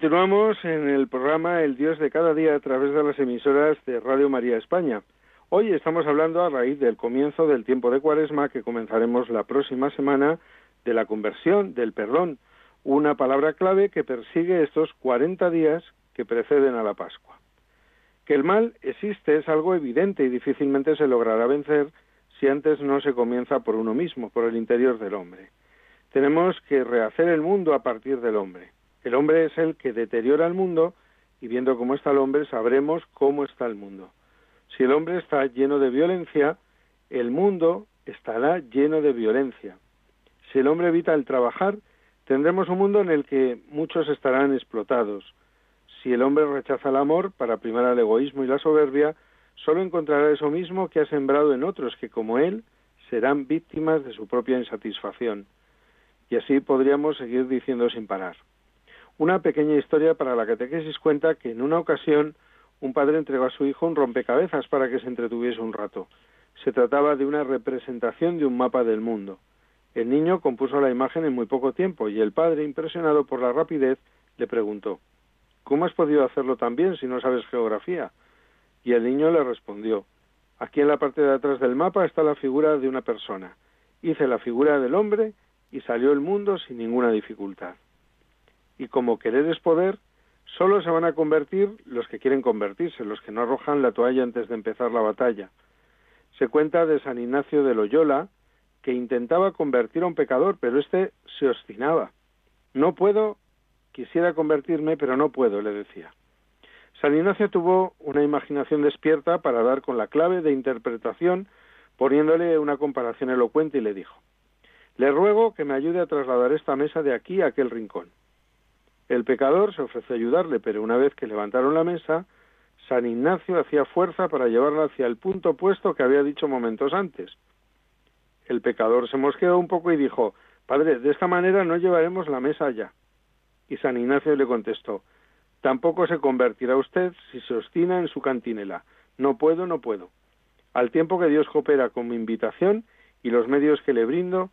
Continuamos 0.06 0.64
en 0.64 0.88
el 0.88 1.08
programa 1.08 1.64
El 1.64 1.76
Dios 1.76 1.98
de 1.98 2.12
cada 2.12 2.32
día 2.32 2.54
a 2.54 2.60
través 2.60 2.94
de 2.94 3.02
las 3.02 3.18
emisoras 3.18 3.76
de 3.86 3.98
Radio 3.98 4.28
María 4.28 4.56
España. 4.56 5.02
Hoy 5.48 5.72
estamos 5.72 6.06
hablando 6.06 6.44
a 6.44 6.48
raíz 6.48 6.78
del 6.78 6.96
comienzo 6.96 7.48
del 7.48 7.64
tiempo 7.64 7.90
de 7.90 7.98
Cuaresma 7.98 8.48
que 8.48 8.62
comenzaremos 8.62 9.28
la 9.30 9.42
próxima 9.42 9.90
semana 9.90 10.38
de 10.84 10.94
la 10.94 11.06
conversión, 11.06 11.75
del 11.75 11.92
perdón, 11.92 12.38
una 12.84 13.16
palabra 13.16 13.54
clave 13.54 13.88
que 13.88 14.04
persigue 14.04 14.62
estos 14.62 14.92
40 15.00 15.50
días 15.50 15.82
que 16.14 16.25
preceden 16.25 16.76
a 16.76 16.84
la 16.84 16.94
Pascua. 16.94 17.40
Que 18.25 18.34
el 18.34 18.44
mal 18.44 18.75
existe 18.82 19.38
es 19.38 19.48
algo 19.48 19.75
evidente 19.75 20.22
y 20.22 20.28
difícilmente 20.28 20.94
se 20.94 21.08
logrará 21.08 21.48
vencer 21.48 21.88
si 22.38 22.46
antes 22.46 22.80
no 22.80 23.00
se 23.00 23.12
comienza 23.12 23.58
por 23.58 23.75
uno 23.75 23.92
mismo, 23.92 24.30
por 24.30 24.44
el 24.44 24.56
interior 24.56 25.00
del 25.00 25.14
hombre. 25.14 25.48
Tenemos 26.12 26.60
que 26.68 26.84
rehacer 26.84 27.28
el 27.28 27.40
mundo 27.40 27.75
a 27.75 27.82
partir 27.82 28.20
del 28.20 28.36
hombre. 28.36 28.75
El 29.06 29.14
hombre 29.14 29.44
es 29.44 29.56
el 29.56 29.76
que 29.76 29.92
deteriora 29.92 30.48
el 30.48 30.54
mundo 30.54 30.92
y 31.40 31.46
viendo 31.46 31.78
cómo 31.78 31.94
está 31.94 32.10
el 32.10 32.18
hombre 32.18 32.44
sabremos 32.46 33.04
cómo 33.14 33.44
está 33.44 33.64
el 33.64 33.76
mundo. 33.76 34.10
Si 34.76 34.82
el 34.82 34.90
hombre 34.90 35.18
está 35.18 35.46
lleno 35.46 35.78
de 35.78 35.90
violencia, 35.90 36.58
el 37.08 37.30
mundo 37.30 37.86
estará 38.04 38.58
lleno 38.58 39.02
de 39.02 39.12
violencia. 39.12 39.78
Si 40.50 40.58
el 40.58 40.66
hombre 40.66 40.88
evita 40.88 41.14
el 41.14 41.25
trabajar, 41.25 41.76
tendremos 42.25 42.68
un 42.68 42.78
mundo 42.78 43.00
en 43.00 43.10
el 43.10 43.25
que 43.25 43.60
muchos 43.68 44.08
estarán 44.08 44.52
explotados. 44.52 45.36
Si 46.02 46.12
el 46.12 46.20
hombre 46.22 46.44
rechaza 46.44 46.88
el 46.88 46.96
amor 46.96 47.30
para 47.30 47.58
primar 47.58 47.84
al 47.84 48.00
egoísmo 48.00 48.42
y 48.42 48.48
la 48.48 48.58
soberbia, 48.58 49.14
solo 49.54 49.82
encontrará 49.82 50.32
eso 50.32 50.50
mismo 50.50 50.88
que 50.88 50.98
ha 50.98 51.06
sembrado 51.06 51.54
en 51.54 51.62
otros 51.62 51.94
que, 52.00 52.10
como 52.10 52.38
él, 52.38 52.64
serán 53.08 53.46
víctimas 53.46 54.04
de 54.04 54.12
su 54.14 54.26
propia 54.26 54.58
insatisfacción. 54.58 55.46
Y 56.28 56.34
así 56.34 56.58
podríamos 56.58 57.16
seguir 57.18 57.46
diciendo 57.46 57.88
sin 57.88 58.08
parar. 58.08 58.36
Una 59.18 59.38
pequeña 59.38 59.76
historia 59.76 60.12
para 60.12 60.37
la 60.37 60.46
catequesis 60.46 60.99
cuenta 60.99 61.37
que 61.37 61.50
en 61.50 61.62
una 61.62 61.78
ocasión 61.78 62.35
un 62.80 62.92
padre 62.92 63.16
entregó 63.16 63.44
a 63.44 63.50
su 63.50 63.64
hijo 63.64 63.87
un 63.87 63.96
rompecabezas 63.96 64.68
para 64.68 64.90
que 64.90 65.00
se 65.00 65.06
entretuviese 65.06 65.61
un 65.61 65.73
rato. 65.73 66.08
Se 66.62 66.70
trataba 66.70 67.16
de 67.16 67.25
una 67.25 67.42
representación 67.42 68.37
de 68.37 68.44
un 68.44 68.58
mapa 68.58 68.85
del 68.85 69.00
mundo. 69.00 69.38
El 69.94 70.11
niño 70.11 70.40
compuso 70.40 70.82
la 70.82 70.90
imagen 70.90 71.25
en 71.25 71.32
muy 71.32 71.46
poco 71.46 71.73
tiempo 71.73 72.11
y 72.11 72.20
el 72.20 72.32
padre, 72.32 72.64
impresionado 72.64 73.25
por 73.25 73.40
la 73.40 73.52
rapidez, 73.52 73.99
le 74.37 74.46
preguntó 74.46 75.00
¿Cómo 75.64 75.87
has 75.87 75.94
podido 75.94 76.23
hacerlo 76.23 76.56
tan 76.56 76.76
bien 76.76 76.96
si 76.99 77.06
no 77.06 77.18
sabes 77.23 77.46
geografía? 77.46 78.12
Y 78.85 78.92
el 78.92 79.02
niño 79.02 79.30
le 79.30 79.42
respondió 79.42 80.04
Aquí 80.58 80.82
en 80.82 80.88
la 80.88 80.99
parte 80.99 81.23
de 81.23 81.32
atrás 81.32 81.58
del 81.61 81.75
mapa 81.75 82.04
está 82.04 82.23
la 82.23 82.35
figura 82.35 82.76
de 82.76 82.88
una 82.88 83.00
persona. 83.00 83.56
Hice 84.02 84.26
la 84.26 84.38
figura 84.38 84.78
del 84.78 84.94
hombre 84.94 85.32
y 85.73 85.80
salió 85.80 86.12
el 86.12 86.20
mundo 86.20 86.58
sin 86.58 86.76
ninguna 86.76 87.11
dificultad. 87.11 87.76
Y 88.78 88.88
como 88.88 89.18
querer 89.18 89.47
es 89.47 89.59
poder, 89.61 89.99
solo 90.56 90.83
se 90.83 90.90
van 90.90 91.04
a 91.04 91.12
convertir 91.12 91.71
los 91.85 92.06
que 92.09 92.18
quieren 92.18 92.42
convertirse, 92.42 93.04
los 93.04 93.21
que 93.21 93.33
no 93.33 93.42
arrojan 93.42 93.83
la 93.83 93.92
toalla 93.92 94.23
antes 94.23 94.49
de 94.49 94.54
empezar 94.54 94.90
la 94.90 95.00
batalla. 95.00 95.50
Se 96.38 96.49
cuenta 96.49 96.87
de 96.87 97.00
San 97.00 97.18
Ignacio 97.18 97.64
de 97.64 97.75
Loyola 97.75 98.28
que 98.83 98.92
intentaba 98.92 99.52
convertir 99.52 100.02
a 100.02 100.06
un 100.06 100.14
pecador, 100.14 100.59
pero 100.61 100.78
éste 100.78 101.12
se 101.38 101.49
obstinaba. 101.49 102.12
No 102.73 102.95
puedo, 102.95 103.37
quisiera 103.92 104.35
convertirme, 104.35 104.97
pero 104.97 105.16
no 105.16 105.30
puedo, 105.30 105.61
le 105.62 105.73
decía. 105.73 106.12
San 107.00 107.14
Ignacio 107.14 107.50
tuvo 107.50 107.95
una 107.99 108.23
imaginación 108.23 108.83
despierta 108.83 109.38
para 109.38 109.62
dar 109.62 109.83
con 109.83 109.99
la 109.99 110.06
clave 110.06 110.40
de 110.40 110.52
interpretación, 110.52 111.49
poniéndole 111.97 112.59
una 112.59 112.76
comparación 112.76 113.30
elocuente 113.30 113.78
y 113.78 113.80
le 113.80 113.92
dijo, 113.92 114.14
Le 114.97 115.11
ruego 115.11 115.54
que 115.54 115.64
me 115.64 115.75
ayude 115.75 116.00
a 116.00 116.06
trasladar 116.06 116.52
esta 116.52 116.76
mesa 116.76 117.02
de 117.02 117.14
aquí 117.14 117.42
a 117.42 117.47
aquel 117.47 117.71
rincón. 117.71 118.09
El 119.08 119.25
pecador 119.25 119.75
se 119.75 119.82
ofreció 119.82 120.14
a 120.14 120.18
ayudarle, 120.18 120.60
pero 120.60 120.82
una 120.82 120.96
vez 120.96 121.14
que 121.14 121.26
levantaron 121.26 121.75
la 121.75 121.84
mesa, 121.84 122.26
San 122.88 123.06
Ignacio 123.06 123.58
hacía 123.58 123.84
fuerza 123.84 124.28
para 124.28 124.48
llevarla 124.48 124.84
hacia 124.84 125.06
el 125.06 125.16
punto 125.16 125.50
opuesto 125.50 125.94
que 125.94 126.02
había 126.02 126.22
dicho 126.22 126.48
momentos 126.48 126.92
antes. 126.92 127.36
El 128.46 128.60
pecador 128.60 129.08
se 129.08 129.16
mosqueó 129.16 129.58
un 129.58 129.68
poco 129.68 129.92
y 129.92 129.96
dijo, 129.96 130.34
Padre, 130.66 130.98
de 130.98 131.10
esta 131.10 131.26
manera 131.26 131.64
no 131.64 131.76
llevaremos 131.76 132.28
la 132.28 132.40
mesa 132.40 132.66
allá. 132.66 132.92
Y 133.68 133.76
San 133.78 133.96
Ignacio 133.96 134.34
le 134.36 134.46
contestó, 134.46 135.02
Tampoco 135.60 136.06
se 136.06 136.18
convertirá 136.18 136.76
usted 136.76 137.12
si 137.32 137.40
se 137.40 137.54
obstina 137.54 137.98
en 137.98 138.08
su 138.08 138.20
cantinela. 138.20 138.84
No 139.18 139.36
puedo, 139.38 139.66
no 139.66 139.80
puedo. 139.80 140.10
Al 140.75 140.90
tiempo 140.90 141.18
que 141.18 141.26
Dios 141.26 141.48
coopera 141.48 141.88
con 141.88 142.08
mi 142.08 142.14
invitación 142.14 142.84
y 143.22 143.30
los 143.30 143.48
medios 143.48 143.80
que 143.82 143.92
le 143.92 144.04
brindo, 144.04 144.50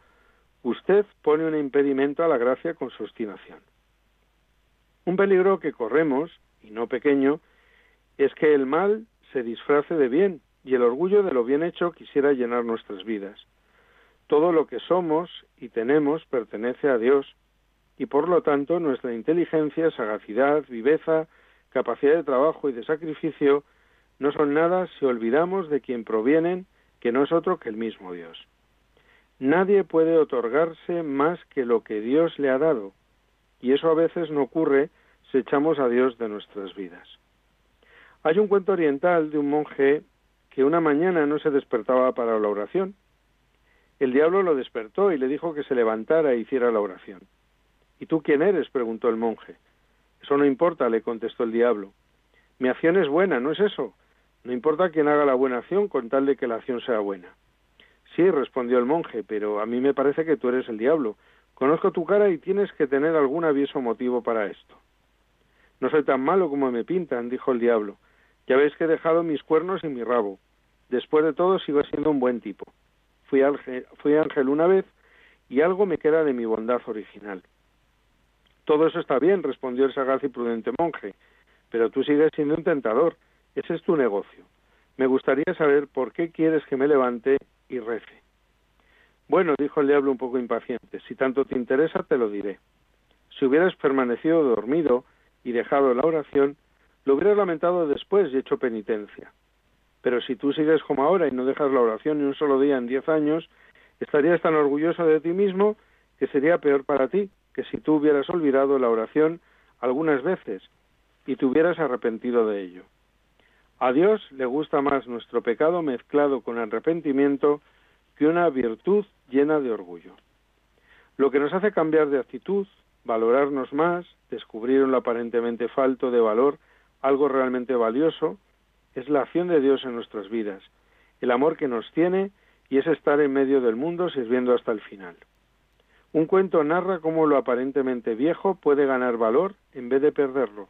usted 0.63 1.05
pone 1.21 1.45
un 1.45 1.55
impedimento 1.55 2.23
a 2.23 2.27
la 2.27 2.37
gracia 2.37 2.73
con 2.73 2.89
su 2.89 3.03
obstinación. 3.03 3.59
Un 5.05 5.17
peligro 5.17 5.59
que 5.59 5.73
corremos, 5.73 6.31
y 6.61 6.71
no 6.71 6.87
pequeño, 6.87 7.39
es 8.17 8.33
que 8.35 8.53
el 8.53 8.65
mal 8.65 9.05
se 9.31 9.43
disfrace 9.43 9.95
de 9.95 10.07
bien 10.07 10.41
y 10.63 10.75
el 10.75 10.81
orgullo 10.81 11.23
de 11.23 11.33
lo 11.33 11.43
bien 11.43 11.63
hecho 11.63 11.91
quisiera 11.91 12.31
llenar 12.31 12.63
nuestras 12.63 13.03
vidas. 13.03 13.39
Todo 14.27 14.51
lo 14.51 14.67
que 14.67 14.79
somos 14.79 15.29
y 15.57 15.69
tenemos 15.69 16.25
pertenece 16.25 16.87
a 16.87 16.97
Dios 16.97 17.35
y 17.97 18.05
por 18.05 18.29
lo 18.29 18.41
tanto 18.41 18.79
nuestra 18.79 19.13
inteligencia, 19.13 19.91
sagacidad, 19.91 20.63
viveza, 20.69 21.27
capacidad 21.69 22.15
de 22.15 22.23
trabajo 22.23 22.69
y 22.69 22.73
de 22.73 22.85
sacrificio 22.85 23.63
no 24.19 24.31
son 24.31 24.53
nada 24.53 24.87
si 24.97 25.05
olvidamos 25.05 25.69
de 25.69 25.81
quien 25.81 26.05
provienen, 26.05 26.65
que 27.01 27.11
no 27.11 27.23
es 27.23 27.31
otro 27.31 27.59
que 27.59 27.69
el 27.69 27.75
mismo 27.75 28.13
Dios. 28.13 28.47
Nadie 29.39 29.83
puede 29.83 30.17
otorgarse 30.17 31.03
más 31.03 31.43
que 31.45 31.65
lo 31.65 31.83
que 31.83 31.99
Dios 31.99 32.37
le 32.39 32.49
ha 32.49 32.57
dado, 32.57 32.93
y 33.63 33.71
eso 33.71 33.89
a 33.89 33.93
veces 33.93 34.29
no 34.29 34.41
ocurre 34.41 34.89
si 35.31 35.37
echamos 35.37 35.79
a 35.79 35.87
Dios 35.87 36.17
de 36.17 36.27
nuestras 36.27 36.75
vidas. 36.75 37.07
Hay 38.21 38.37
un 38.37 38.49
cuento 38.49 38.73
oriental 38.73 39.31
de 39.31 39.37
un 39.37 39.49
monje 39.49 40.01
que 40.49 40.65
una 40.65 40.81
mañana 40.81 41.25
no 41.25 41.39
se 41.39 41.49
despertaba 41.49 42.11
para 42.11 42.37
la 42.37 42.49
oración. 42.49 42.93
El 43.99 44.11
diablo 44.11 44.43
lo 44.43 44.53
despertó 44.53 45.13
y 45.13 45.17
le 45.17 45.29
dijo 45.29 45.53
que 45.53 45.63
se 45.63 45.75
levantara 45.75 46.33
e 46.33 46.39
hiciera 46.39 46.71
la 46.71 46.81
oración. 46.81 47.21
¿Y 48.01 48.05
tú 48.05 48.21
quién 48.21 48.41
eres? 48.41 48.69
preguntó 48.69 49.07
el 49.07 49.15
monje. 49.15 49.55
Eso 50.21 50.35
no 50.35 50.45
importa, 50.45 50.89
le 50.89 51.01
contestó 51.01 51.45
el 51.45 51.53
diablo. 51.53 51.93
Mi 52.59 52.67
acción 52.67 52.97
es 52.97 53.07
buena, 53.07 53.39
¿no 53.39 53.53
es 53.53 53.61
eso? 53.61 53.93
No 54.43 54.51
importa 54.51 54.89
quién 54.89 55.07
haga 55.07 55.23
la 55.23 55.35
buena 55.35 55.59
acción 55.59 55.87
con 55.87 56.09
tal 56.09 56.25
de 56.25 56.35
que 56.35 56.47
la 56.47 56.55
acción 56.55 56.81
sea 56.81 56.99
buena. 56.99 57.29
Sí, 58.13 58.29
respondió 58.29 58.77
el 58.77 58.85
monje, 58.85 59.23
pero 59.23 59.61
a 59.61 59.65
mí 59.65 59.79
me 59.79 59.93
parece 59.93 60.25
que 60.25 60.35
tú 60.35 60.49
eres 60.49 60.67
el 60.67 60.77
diablo. 60.77 61.15
Conozco 61.53 61.91
tu 61.91 62.05
cara 62.05 62.29
y 62.29 62.37
tienes 62.37 62.71
que 62.73 62.87
tener 62.87 63.15
algún 63.15 63.45
aviso 63.45 63.81
motivo 63.81 64.21
para 64.21 64.47
esto. 64.47 64.75
No 65.79 65.89
soy 65.89 66.03
tan 66.03 66.21
malo 66.21 66.49
como 66.49 66.71
me 66.71 66.83
pintan, 66.83 67.29
dijo 67.29 67.51
el 67.51 67.59
diablo. 67.59 67.97
Ya 68.47 68.57
veis 68.57 68.75
que 68.75 68.85
he 68.85 68.87
dejado 68.87 69.23
mis 69.23 69.43
cuernos 69.43 69.83
y 69.83 69.87
mi 69.87 70.03
rabo. 70.03 70.39
Después 70.89 71.23
de 71.25 71.33
todo 71.33 71.59
sigo 71.59 71.83
siendo 71.83 72.11
un 72.11 72.19
buen 72.19 72.41
tipo. 72.41 72.65
Fui 73.25 73.41
ángel, 73.41 73.85
fui 73.97 74.15
ángel 74.15 74.49
una 74.49 74.67
vez 74.67 74.85
y 75.49 75.61
algo 75.61 75.85
me 75.85 75.97
queda 75.97 76.23
de 76.23 76.33
mi 76.33 76.45
bondad 76.45 76.81
original. 76.85 77.43
Todo 78.65 78.87
eso 78.87 78.99
está 78.99 79.19
bien, 79.19 79.43
respondió 79.43 79.85
el 79.85 79.93
sagaz 79.93 80.23
y 80.23 80.29
prudente 80.29 80.71
monje, 80.79 81.15
pero 81.69 81.89
tú 81.89 82.03
sigues 82.03 82.31
siendo 82.33 82.55
un 82.55 82.63
tentador. 82.63 83.17
Ese 83.55 83.75
es 83.75 83.83
tu 83.83 83.95
negocio. 83.95 84.45
Me 84.97 85.05
gustaría 85.05 85.53
saber 85.57 85.87
por 85.87 86.13
qué 86.13 86.31
quieres 86.31 86.65
que 86.65 86.77
me 86.77 86.87
levante 86.87 87.37
y 87.67 87.79
rece. 87.79 88.22
Bueno, 89.27 89.55
dijo 89.57 89.81
el 89.81 89.87
diablo 89.87 90.11
un 90.11 90.17
poco 90.17 90.37
impaciente, 90.37 90.99
si 91.07 91.15
tanto 91.15 91.45
te 91.45 91.57
interesa 91.57 92.03
te 92.03 92.17
lo 92.17 92.29
diré. 92.29 92.59
Si 93.37 93.45
hubieras 93.45 93.75
permanecido 93.75 94.43
dormido 94.43 95.05
y 95.43 95.51
dejado 95.51 95.93
la 95.93 96.03
oración, 96.03 96.55
lo 97.05 97.15
hubieras 97.15 97.37
lamentado 97.37 97.87
después 97.87 98.31
y 98.31 98.37
hecho 98.37 98.57
penitencia. 98.57 99.31
Pero 100.01 100.21
si 100.21 100.35
tú 100.35 100.53
sigues 100.53 100.83
como 100.83 101.03
ahora 101.03 101.27
y 101.27 101.31
no 101.31 101.45
dejas 101.45 101.71
la 101.71 101.79
oración 101.79 102.19
ni 102.19 102.25
un 102.25 102.35
solo 102.35 102.59
día 102.59 102.77
en 102.77 102.87
diez 102.87 103.07
años, 103.07 103.49
estarías 103.99 104.41
tan 104.41 104.55
orgulloso 104.55 105.05
de 105.05 105.19
ti 105.19 105.29
mismo 105.29 105.77
que 106.19 106.27
sería 106.27 106.57
peor 106.57 106.83
para 106.83 107.07
ti 107.07 107.29
que 107.53 107.63
si 107.65 107.77
tú 107.77 107.95
hubieras 107.95 108.29
olvidado 108.29 108.77
la 108.79 108.89
oración 108.89 109.39
algunas 109.79 110.21
veces 110.23 110.61
y 111.25 111.35
te 111.35 111.45
hubieras 111.45 111.79
arrepentido 111.79 112.47
de 112.47 112.61
ello. 112.61 112.83
A 113.79 113.91
Dios 113.91 114.21
le 114.31 114.45
gusta 114.45 114.81
más 114.81 115.07
nuestro 115.07 115.41
pecado 115.41 115.81
mezclado 115.81 116.41
con 116.41 116.57
arrepentimiento 116.57 117.61
que 118.15 118.27
una 118.27 118.49
virtud 118.49 119.05
llena 119.29 119.59
de 119.59 119.71
orgullo. 119.71 120.15
Lo 121.17 121.31
que 121.31 121.39
nos 121.39 121.53
hace 121.53 121.71
cambiar 121.71 122.09
de 122.09 122.19
actitud, 122.19 122.67
valorarnos 123.03 123.71
más, 123.73 124.05
descubrir 124.29 124.83
un 124.83 124.95
aparentemente 124.95 125.67
falto 125.67 126.11
de 126.11 126.19
valor 126.19 126.57
algo 127.01 127.27
realmente 127.27 127.75
valioso, 127.75 128.37
es 128.95 129.09
la 129.09 129.21
acción 129.21 129.47
de 129.47 129.59
Dios 129.59 129.83
en 129.83 129.95
nuestras 129.95 130.29
vidas, 130.29 130.63
el 131.19 131.31
amor 131.31 131.57
que 131.57 131.67
nos 131.67 131.91
tiene 131.91 132.31
y 132.69 132.77
es 132.77 132.87
estar 132.87 133.19
en 133.19 133.33
medio 133.33 133.61
del 133.61 133.75
mundo 133.75 134.09
sirviendo 134.09 134.53
hasta 134.53 134.71
el 134.71 134.81
final. 134.81 135.15
Un 136.13 136.27
cuento 136.27 136.63
narra 136.63 136.99
cómo 136.99 137.25
lo 137.25 137.37
aparentemente 137.37 138.15
viejo 138.15 138.55
puede 138.55 138.85
ganar 138.85 139.17
valor 139.17 139.55
en 139.73 139.89
vez 139.89 140.01
de 140.01 140.11
perderlo, 140.11 140.69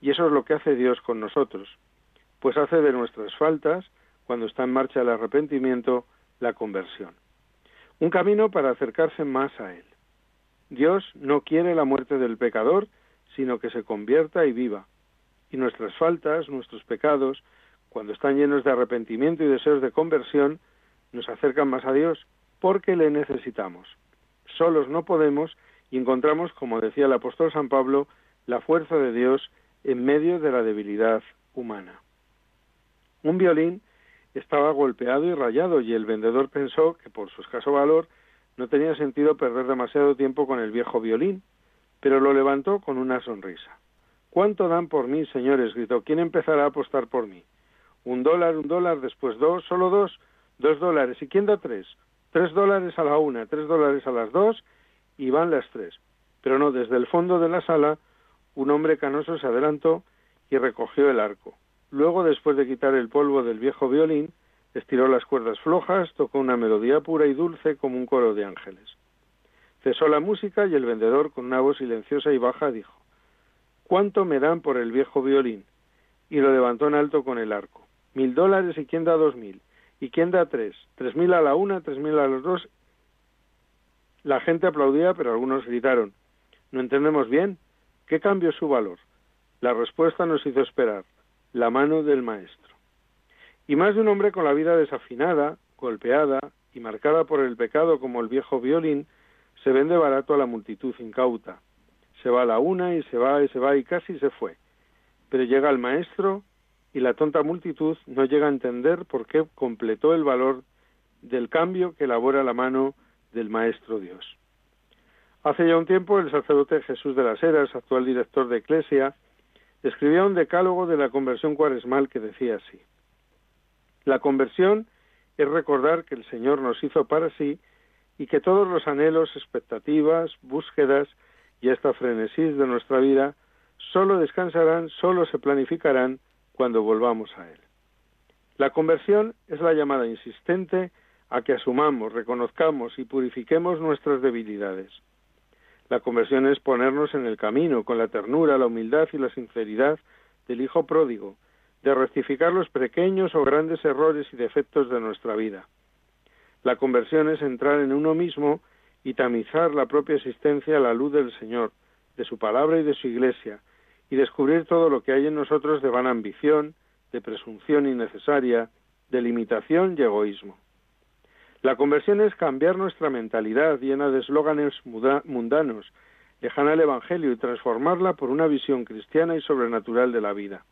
y 0.00 0.10
eso 0.10 0.26
es 0.26 0.32
lo 0.32 0.44
que 0.44 0.54
hace 0.54 0.74
Dios 0.74 1.00
con 1.00 1.20
nosotros, 1.20 1.68
pues 2.40 2.56
hace 2.56 2.76
de 2.76 2.92
nuestras 2.92 3.34
faltas, 3.36 3.84
cuando 4.24 4.46
está 4.46 4.64
en 4.64 4.72
marcha 4.72 5.00
el 5.00 5.08
arrepentimiento, 5.08 6.04
la 6.42 6.52
conversión. 6.52 7.14
Un 8.00 8.10
camino 8.10 8.50
para 8.50 8.70
acercarse 8.70 9.24
más 9.24 9.58
a 9.60 9.74
Él. 9.74 9.84
Dios 10.70 11.04
no 11.14 11.42
quiere 11.42 11.74
la 11.74 11.84
muerte 11.84 12.18
del 12.18 12.36
pecador, 12.36 12.88
sino 13.36 13.58
que 13.58 13.70
se 13.70 13.84
convierta 13.84 14.44
y 14.44 14.52
viva, 14.52 14.86
y 15.50 15.56
nuestras 15.56 15.94
faltas, 15.96 16.48
nuestros 16.48 16.82
pecados, 16.84 17.42
cuando 17.88 18.12
están 18.12 18.36
llenos 18.36 18.64
de 18.64 18.72
arrepentimiento 18.72 19.44
y 19.44 19.48
deseos 19.48 19.80
de 19.80 19.92
conversión, 19.92 20.58
nos 21.12 21.28
acercan 21.28 21.68
más 21.68 21.84
a 21.84 21.92
Dios 21.92 22.26
porque 22.58 22.96
le 22.96 23.10
necesitamos. 23.10 23.86
Solos 24.56 24.88
no 24.88 25.04
podemos 25.04 25.56
y 25.90 25.98
encontramos, 25.98 26.52
como 26.54 26.80
decía 26.80 27.06
el 27.06 27.12
apóstol 27.12 27.52
San 27.52 27.68
Pablo, 27.68 28.08
la 28.46 28.60
fuerza 28.60 28.96
de 28.96 29.12
Dios 29.12 29.50
en 29.84 30.04
medio 30.04 30.40
de 30.40 30.50
la 30.50 30.62
debilidad 30.62 31.22
humana. 31.54 32.00
Un 33.22 33.38
violín 33.38 33.82
estaba 34.34 34.70
golpeado 34.72 35.24
y 35.24 35.34
rayado 35.34 35.80
y 35.80 35.92
el 35.92 36.06
vendedor 36.06 36.48
pensó 36.48 36.94
que 36.94 37.10
por 37.10 37.30
su 37.30 37.42
escaso 37.42 37.72
valor 37.72 38.08
no 38.56 38.68
tenía 38.68 38.94
sentido 38.96 39.36
perder 39.36 39.66
demasiado 39.66 40.14
tiempo 40.14 40.46
con 40.46 40.58
el 40.60 40.70
viejo 40.70 41.00
violín, 41.00 41.42
pero 42.00 42.20
lo 42.20 42.32
levantó 42.32 42.80
con 42.80 42.98
una 42.98 43.20
sonrisa. 43.20 43.78
¿Cuánto 44.30 44.68
dan 44.68 44.88
por 44.88 45.08
mí, 45.08 45.26
señores? 45.26 45.74
gritó. 45.74 46.02
¿Quién 46.02 46.18
empezará 46.18 46.64
a 46.64 46.68
apostar 46.68 47.06
por 47.06 47.26
mí? 47.26 47.44
Un 48.04 48.22
dólar, 48.22 48.56
un 48.56 48.66
dólar, 48.66 49.00
después 49.00 49.38
dos, 49.38 49.64
solo 49.64 49.90
dos, 49.90 50.18
dos 50.58 50.80
dólares. 50.80 51.18
¿Y 51.20 51.28
quién 51.28 51.46
da 51.46 51.58
tres? 51.58 51.86
Tres 52.30 52.52
dólares 52.52 52.98
a 52.98 53.04
la 53.04 53.18
una, 53.18 53.46
tres 53.46 53.68
dólares 53.68 54.06
a 54.06 54.10
las 54.10 54.32
dos 54.32 54.64
y 55.18 55.30
van 55.30 55.50
las 55.50 55.68
tres. 55.70 55.94
Pero 56.40 56.58
no, 56.58 56.72
desde 56.72 56.96
el 56.96 57.06
fondo 57.06 57.38
de 57.38 57.48
la 57.48 57.60
sala 57.60 57.98
un 58.54 58.70
hombre 58.70 58.98
canoso 58.98 59.38
se 59.38 59.46
adelantó 59.46 60.02
y 60.50 60.58
recogió 60.58 61.10
el 61.10 61.20
arco. 61.20 61.54
Luego, 61.92 62.24
después 62.24 62.56
de 62.56 62.66
quitar 62.66 62.94
el 62.94 63.10
polvo 63.10 63.42
del 63.42 63.58
viejo 63.58 63.86
violín, 63.86 64.32
estiró 64.72 65.08
las 65.08 65.26
cuerdas 65.26 65.60
flojas, 65.60 66.10
tocó 66.14 66.38
una 66.38 66.56
melodía 66.56 67.00
pura 67.00 67.26
y 67.26 67.34
dulce 67.34 67.76
como 67.76 67.98
un 67.98 68.06
coro 68.06 68.32
de 68.34 68.46
ángeles. 68.46 68.96
Cesó 69.82 70.08
la 70.08 70.18
música 70.18 70.66
y 70.66 70.74
el 70.74 70.86
vendedor, 70.86 71.32
con 71.32 71.44
una 71.44 71.60
voz 71.60 71.76
silenciosa 71.76 72.32
y 72.32 72.38
baja, 72.38 72.70
dijo 72.70 72.94
¿Cuánto 73.84 74.24
me 74.24 74.40
dan 74.40 74.62
por 74.62 74.78
el 74.78 74.90
viejo 74.90 75.22
violín? 75.22 75.66
Y 76.30 76.40
lo 76.40 76.50
levantó 76.50 76.88
en 76.88 76.94
alto 76.94 77.24
con 77.24 77.38
el 77.38 77.52
arco. 77.52 77.86
Mil 78.14 78.34
dólares 78.34 78.78
y 78.78 78.86
quién 78.86 79.04
da 79.04 79.12
dos 79.12 79.36
mil. 79.36 79.60
¿Y 80.00 80.08
quién 80.08 80.30
da 80.30 80.46
tres? 80.46 80.74
Tres 80.94 81.14
mil 81.14 81.34
a 81.34 81.42
la 81.42 81.54
una, 81.54 81.82
tres 81.82 81.98
mil 81.98 82.18
a 82.18 82.26
los 82.26 82.42
dos. 82.42 82.70
La 84.22 84.40
gente 84.40 84.66
aplaudía, 84.66 85.12
pero 85.12 85.32
algunos 85.32 85.66
gritaron. 85.66 86.14
No 86.70 86.80
entendemos 86.80 87.28
bien. 87.28 87.58
¿Qué 88.06 88.18
cambió 88.18 88.50
su 88.52 88.66
valor? 88.66 88.98
La 89.60 89.74
respuesta 89.74 90.24
nos 90.24 90.46
hizo 90.46 90.62
esperar. 90.62 91.04
La 91.52 91.70
mano 91.70 92.02
del 92.02 92.22
maestro. 92.22 92.74
Y 93.66 93.76
más 93.76 93.94
de 93.94 94.00
un 94.00 94.08
hombre 94.08 94.32
con 94.32 94.44
la 94.44 94.52
vida 94.52 94.76
desafinada, 94.76 95.58
golpeada 95.76 96.40
y 96.72 96.80
marcada 96.80 97.24
por 97.24 97.40
el 97.40 97.56
pecado 97.56 98.00
como 98.00 98.20
el 98.20 98.28
viejo 98.28 98.60
violín, 98.60 99.06
se 99.62 99.70
vende 99.70 99.96
barato 99.96 100.34
a 100.34 100.38
la 100.38 100.46
multitud 100.46 100.94
incauta 100.98 101.60
se 102.22 102.30
va 102.30 102.42
a 102.42 102.46
la 102.46 102.58
una 102.58 102.94
y 102.94 103.02
se 103.04 103.18
va 103.18 103.42
y 103.42 103.48
se 103.48 103.58
va 103.58 103.76
y 103.76 103.84
casi 103.84 104.18
se 104.18 104.30
fue. 104.30 104.56
Pero 105.28 105.44
llega 105.44 105.70
el 105.70 105.78
maestro 105.78 106.42
y 106.92 107.00
la 107.00 107.14
tonta 107.14 107.42
multitud 107.42 107.96
no 108.06 108.24
llega 108.24 108.46
a 108.46 108.50
entender 108.50 109.04
por 109.04 109.26
qué 109.26 109.44
completó 109.54 110.14
el 110.14 110.24
valor 110.24 110.62
del 111.20 111.48
cambio 111.48 111.94
que 111.96 112.04
elabora 112.04 112.44
la 112.44 112.52
mano 112.52 112.94
del 113.32 113.48
Maestro 113.48 113.98
Dios. 113.98 114.36
Hace 115.42 115.66
ya 115.66 115.76
un 115.76 115.86
tiempo 115.86 116.18
el 116.18 116.30
sacerdote 116.30 116.82
Jesús 116.82 117.16
de 117.16 117.24
las 117.24 117.42
Heras, 117.42 117.74
actual 117.74 118.04
director 118.04 118.48
de 118.48 118.58
Eclesia, 118.58 119.14
escribía 119.82 120.24
un 120.24 120.34
decálogo 120.34 120.86
de 120.86 120.96
la 120.96 121.10
conversión 121.10 121.54
cuaresmal 121.54 122.08
que 122.08 122.20
decía 122.20 122.56
así. 122.56 122.80
La 124.04 124.18
conversión 124.18 124.86
es 125.38 125.48
recordar 125.48 126.04
que 126.04 126.14
el 126.14 126.24
Señor 126.26 126.60
nos 126.60 126.82
hizo 126.82 127.06
para 127.06 127.30
sí 127.36 127.58
y 128.18 128.26
que 128.26 128.40
todos 128.40 128.68
los 128.68 128.86
anhelos, 128.86 129.30
expectativas, 129.34 130.30
búsquedas 130.42 131.08
y 131.60 131.70
esta 131.70 131.92
frenesí 131.94 132.42
de 132.42 132.66
nuestra 132.66 132.98
vida 132.98 133.34
solo 133.92 134.18
descansarán, 134.18 134.88
solo 134.88 135.26
se 135.26 135.38
planificarán 135.38 136.20
cuando 136.52 136.82
volvamos 136.82 137.30
a 137.36 137.50
Él. 137.50 137.58
La 138.58 138.70
conversión 138.70 139.34
es 139.48 139.60
la 139.60 139.72
llamada 139.72 140.06
insistente 140.06 140.92
a 141.30 141.42
que 141.42 141.54
asumamos, 141.54 142.12
reconozcamos 142.12 142.98
y 142.98 143.04
purifiquemos 143.04 143.80
nuestras 143.80 144.20
debilidades. 144.20 144.92
La 145.92 146.00
conversión 146.00 146.46
es 146.46 146.58
ponernos 146.58 147.12
en 147.12 147.26
el 147.26 147.36
camino 147.36 147.84
con 147.84 147.98
la 147.98 148.08
ternura, 148.08 148.56
la 148.56 148.64
humildad 148.64 149.10
y 149.12 149.18
la 149.18 149.28
sinceridad 149.28 149.98
del 150.48 150.62
Hijo 150.62 150.86
pródigo, 150.86 151.36
de 151.82 151.94
rectificar 151.94 152.50
los 152.50 152.70
pequeños 152.70 153.34
o 153.34 153.44
grandes 153.44 153.84
errores 153.84 154.26
y 154.32 154.38
defectos 154.38 154.88
de 154.88 155.00
nuestra 155.00 155.36
vida. 155.36 155.68
La 156.62 156.76
conversión 156.76 157.28
es 157.28 157.42
entrar 157.42 157.78
en 157.80 157.92
uno 157.92 158.14
mismo 158.14 158.62
y 159.04 159.12
tamizar 159.12 159.74
la 159.74 159.84
propia 159.84 160.16
existencia 160.16 160.78
a 160.78 160.80
la 160.80 160.94
luz 160.94 161.12
del 161.12 161.30
Señor, 161.38 161.72
de 162.16 162.24
su 162.24 162.38
palabra 162.38 162.80
y 162.80 162.84
de 162.84 162.94
su 162.94 163.08
iglesia, 163.08 163.60
y 164.08 164.16
descubrir 164.16 164.64
todo 164.64 164.88
lo 164.88 165.02
que 165.02 165.12
hay 165.12 165.26
en 165.26 165.34
nosotros 165.34 165.82
de 165.82 165.90
vana 165.90 166.08
ambición, 166.08 166.74
de 167.12 167.20
presunción 167.20 167.86
innecesaria, 167.86 168.70
de 169.10 169.20
limitación 169.20 169.96
y 169.98 170.00
egoísmo. 170.04 170.56
La 171.62 171.76
conversión 171.76 172.20
es 172.20 172.34
cambiar 172.34 172.76
nuestra 172.76 173.08
mentalidad 173.08 173.78
llena 173.78 174.10
de 174.10 174.18
eslóganes 174.18 174.74
mundanos, 174.84 175.92
lejana 176.40 176.72
al 176.72 176.80
Evangelio 176.80 177.30
y 177.30 177.36
transformarla 177.36 178.14
por 178.14 178.30
una 178.30 178.48
visión 178.48 178.84
cristiana 178.84 179.36
y 179.36 179.40
sobrenatural 179.42 180.10
de 180.10 180.20
la 180.20 180.32
vida. 180.32 180.64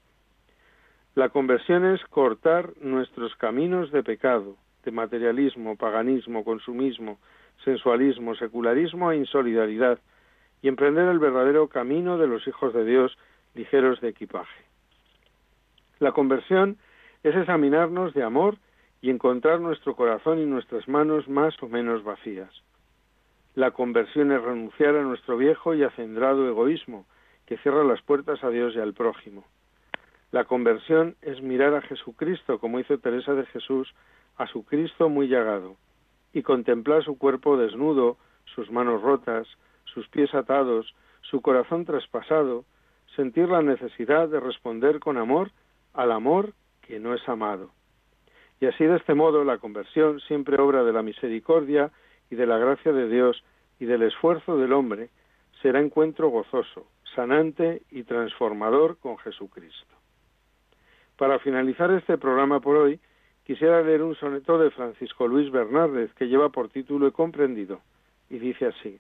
La 1.15 1.29
conversión 1.29 1.87
es 1.87 2.05
cortar 2.07 2.71
nuestros 2.81 3.37
caminos 3.37 3.93
de 3.93 4.03
pecado, 4.03 4.57
de 4.85 4.91
materialismo, 4.91 5.77
paganismo, 5.77 6.43
consumismo, 6.43 7.19
sensualismo, 7.65 8.35
secularismo 8.35 9.13
e 9.13 9.19
insolidaridad, 9.19 10.01
y 10.61 10.69
emprender 10.69 11.07
el 11.07 11.21
verdadero 11.21 11.69
camino 11.69 12.19
de 12.19 12.27
los 12.27 12.47
hijos 12.49 12.75
de 12.75 12.85
Dios 12.85 13.17
ligeros 13.55 14.01
de 14.01 14.09
equipaje. 14.09 14.65
La 16.01 16.13
conversión 16.13 16.79
es 17.23 17.37
examinarnos 17.37 18.13
de 18.13 18.25
amor 18.25 18.57
y 19.01 19.11
encontrar 19.11 19.61
nuestro 19.61 19.97
corazón 19.97 20.39
y 20.39 20.47
nuestras 20.47 20.89
manos 20.89 21.29
más 21.29 21.55
o 21.63 21.69
menos 21.69 22.05
vacías. 22.05 22.51
La 23.55 23.73
conversión 23.73 24.31
es 24.33 24.43
renunciar 24.43 24.95
a 24.97 25.03
nuestro 25.03 25.37
viejo 25.37 25.75
y 25.75 25.83
acendrado 25.83 26.49
egoísmo, 26.49 27.07
que 27.47 27.59
cierra 27.59 27.83
las 27.83 28.01
puertas 28.03 28.45
a 28.45 28.51
Dios 28.51 28.75
y 28.77 28.79
al 28.79 28.95
prójimo. 28.95 29.45
La 30.31 30.45
conversión 30.45 31.17
es 31.23 31.43
mirar 31.43 31.75
a 31.75 31.83
Jesucristo, 31.83 32.61
como 32.61 32.79
hizo 32.79 32.99
Teresa 32.99 33.35
de 33.35 33.47
Jesús, 33.47 33.93
a 34.37 34.47
su 34.47 34.65
Cristo 34.65 35.09
muy 35.09 35.27
llagado, 35.27 35.77
y 36.33 36.43
contemplar 36.43 37.03
su 37.05 37.19
cuerpo 37.19 37.57
desnudo, 37.57 38.19
sus 38.55 38.71
manos 38.71 39.03
rotas, 39.03 39.49
sus 39.87 40.09
pies 40.09 40.33
atados, 40.35 40.95
su 41.23 41.41
corazón 41.41 41.85
traspasado, 41.85 42.65
sentir 43.17 43.49
la 43.49 43.63
necesidad 43.63 44.29
de 44.29 44.39
responder 44.39 45.01
con 45.01 45.17
amor 45.17 45.51
al 45.93 46.13
amor 46.13 46.55
que 46.83 47.01
no 47.01 47.15
es 47.15 47.29
amado. 47.29 47.71
Y 48.61 48.67
así 48.67 48.85
de 48.85 48.97
este 48.97 49.15
modo 49.15 49.43
la 49.43 49.59
conversión, 49.59 50.21
siempre 50.21 50.61
obra 50.61 50.85
de 50.85 50.93
la 50.93 51.03
misericordia 51.03 51.91
y 52.31 52.37
de 52.37 52.47
la 52.47 52.59
gracia 52.59 52.93
de 52.93 53.09
Dios 53.09 53.43
y 53.79 53.87
del 53.87 54.03
esfuerzo 54.03 54.59
del 54.59 54.75
hombre, 54.75 55.09
será 55.63 55.81
encuentro 55.81 56.29
gozoso, 56.29 56.87
sanante 57.15 57.83
y 57.91 58.03
transformador 58.05 58.99
con 58.99 59.17
Jesucristo. 59.19 59.95
Para 61.17 61.39
finalizar 61.39 61.91
este 61.91 62.19
programa 62.19 62.61
por 62.61 62.77
hoy, 62.77 63.01
quisiera 63.45 63.83
leer 63.83 64.03
un 64.03 64.15
soneto 64.15 64.59
de 64.59 64.71
Francisco 64.71 65.27
Luis 65.27 65.51
Bernárdez 65.51 66.13
que 66.15 66.29
lleva 66.29 66.51
por 66.51 66.69
título 66.69 67.07
He 67.07 67.13
comprendido, 67.13 67.81
y 68.29 68.39
dice 68.39 68.67
así 68.67 68.99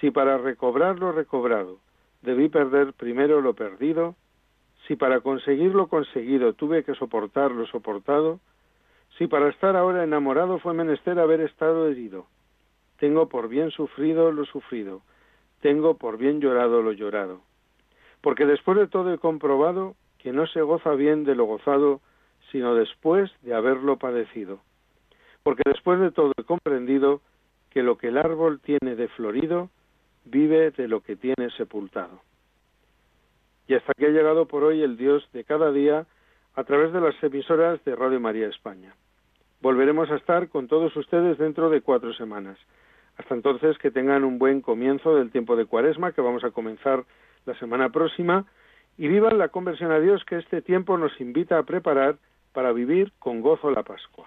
Si 0.00 0.10
para 0.10 0.38
recobrar 0.38 0.98
lo 0.98 1.12
recobrado 1.12 1.78
debí 2.22 2.48
perder 2.48 2.94
primero 2.94 3.42
lo 3.42 3.54
perdido, 3.54 4.16
si 4.86 4.96
para 4.96 5.20
conseguir 5.20 5.74
lo 5.74 5.88
conseguido 5.88 6.54
tuve 6.54 6.82
que 6.82 6.94
soportar 6.94 7.52
lo 7.52 7.66
soportado, 7.66 8.40
si 9.18 9.26
para 9.26 9.48
estar 9.48 9.76
ahora 9.76 10.04
enamorado 10.04 10.58
fue 10.58 10.74
menester 10.74 11.18
haber 11.18 11.40
estado 11.40 11.88
herido, 11.88 12.26
tengo 12.98 13.28
por 13.28 13.48
bien 13.48 13.70
sufrido 13.70 14.32
lo 14.32 14.44
sufrido, 14.44 15.02
tengo 15.60 15.96
por 15.96 16.18
bien 16.18 16.40
llorado 16.40 16.82
lo 16.82 16.92
llorado. 16.92 17.40
Porque 18.20 18.46
después 18.46 18.78
de 18.78 18.88
todo 18.88 19.12
he 19.12 19.18
comprobado 19.18 19.94
que 20.18 20.32
no 20.32 20.46
se 20.46 20.62
goza 20.62 20.92
bien 20.92 21.24
de 21.24 21.34
lo 21.34 21.44
gozado, 21.44 22.00
sino 22.50 22.74
después 22.74 23.30
de 23.42 23.54
haberlo 23.54 23.98
padecido. 23.98 24.60
Porque 25.42 25.62
después 25.66 26.00
de 26.00 26.10
todo 26.10 26.32
he 26.36 26.44
comprendido 26.44 27.20
que 27.70 27.82
lo 27.82 27.98
que 27.98 28.08
el 28.08 28.18
árbol 28.18 28.60
tiene 28.60 28.96
de 28.96 29.08
florido, 29.08 29.68
vive 30.24 30.70
de 30.70 30.88
lo 30.88 31.02
que 31.02 31.16
tiene 31.16 31.50
sepultado. 31.56 32.22
Y 33.68 33.74
hasta 33.74 33.92
aquí 33.92 34.06
ha 34.06 34.10
llegado 34.10 34.46
por 34.46 34.64
hoy 34.64 34.82
el 34.82 34.96
Dios 34.96 35.28
de 35.32 35.44
cada 35.44 35.70
día 35.70 36.06
a 36.54 36.64
través 36.64 36.92
de 36.92 37.00
las 37.00 37.22
emisoras 37.22 37.84
de 37.84 37.96
Radio 37.96 38.20
María 38.20 38.48
España. 38.48 38.94
Volveremos 39.64 40.10
a 40.10 40.16
estar 40.16 40.50
con 40.50 40.68
todos 40.68 40.94
ustedes 40.94 41.38
dentro 41.38 41.70
de 41.70 41.80
cuatro 41.80 42.12
semanas. 42.12 42.58
Hasta 43.16 43.34
entonces, 43.34 43.78
que 43.78 43.90
tengan 43.90 44.22
un 44.22 44.38
buen 44.38 44.60
comienzo 44.60 45.16
del 45.16 45.30
tiempo 45.30 45.56
de 45.56 45.64
Cuaresma, 45.64 46.12
que 46.12 46.20
vamos 46.20 46.44
a 46.44 46.50
comenzar 46.50 47.04
la 47.46 47.58
semana 47.58 47.88
próxima, 47.88 48.44
y 48.98 49.08
vivan 49.08 49.38
la 49.38 49.48
conversión 49.48 49.90
a 49.90 50.00
Dios 50.00 50.22
que 50.26 50.36
este 50.36 50.60
tiempo 50.60 50.98
nos 50.98 51.18
invita 51.18 51.56
a 51.56 51.62
preparar 51.62 52.16
para 52.52 52.72
vivir 52.72 53.12
con 53.18 53.40
gozo 53.40 53.70
la 53.70 53.84
Pascua. 53.84 54.26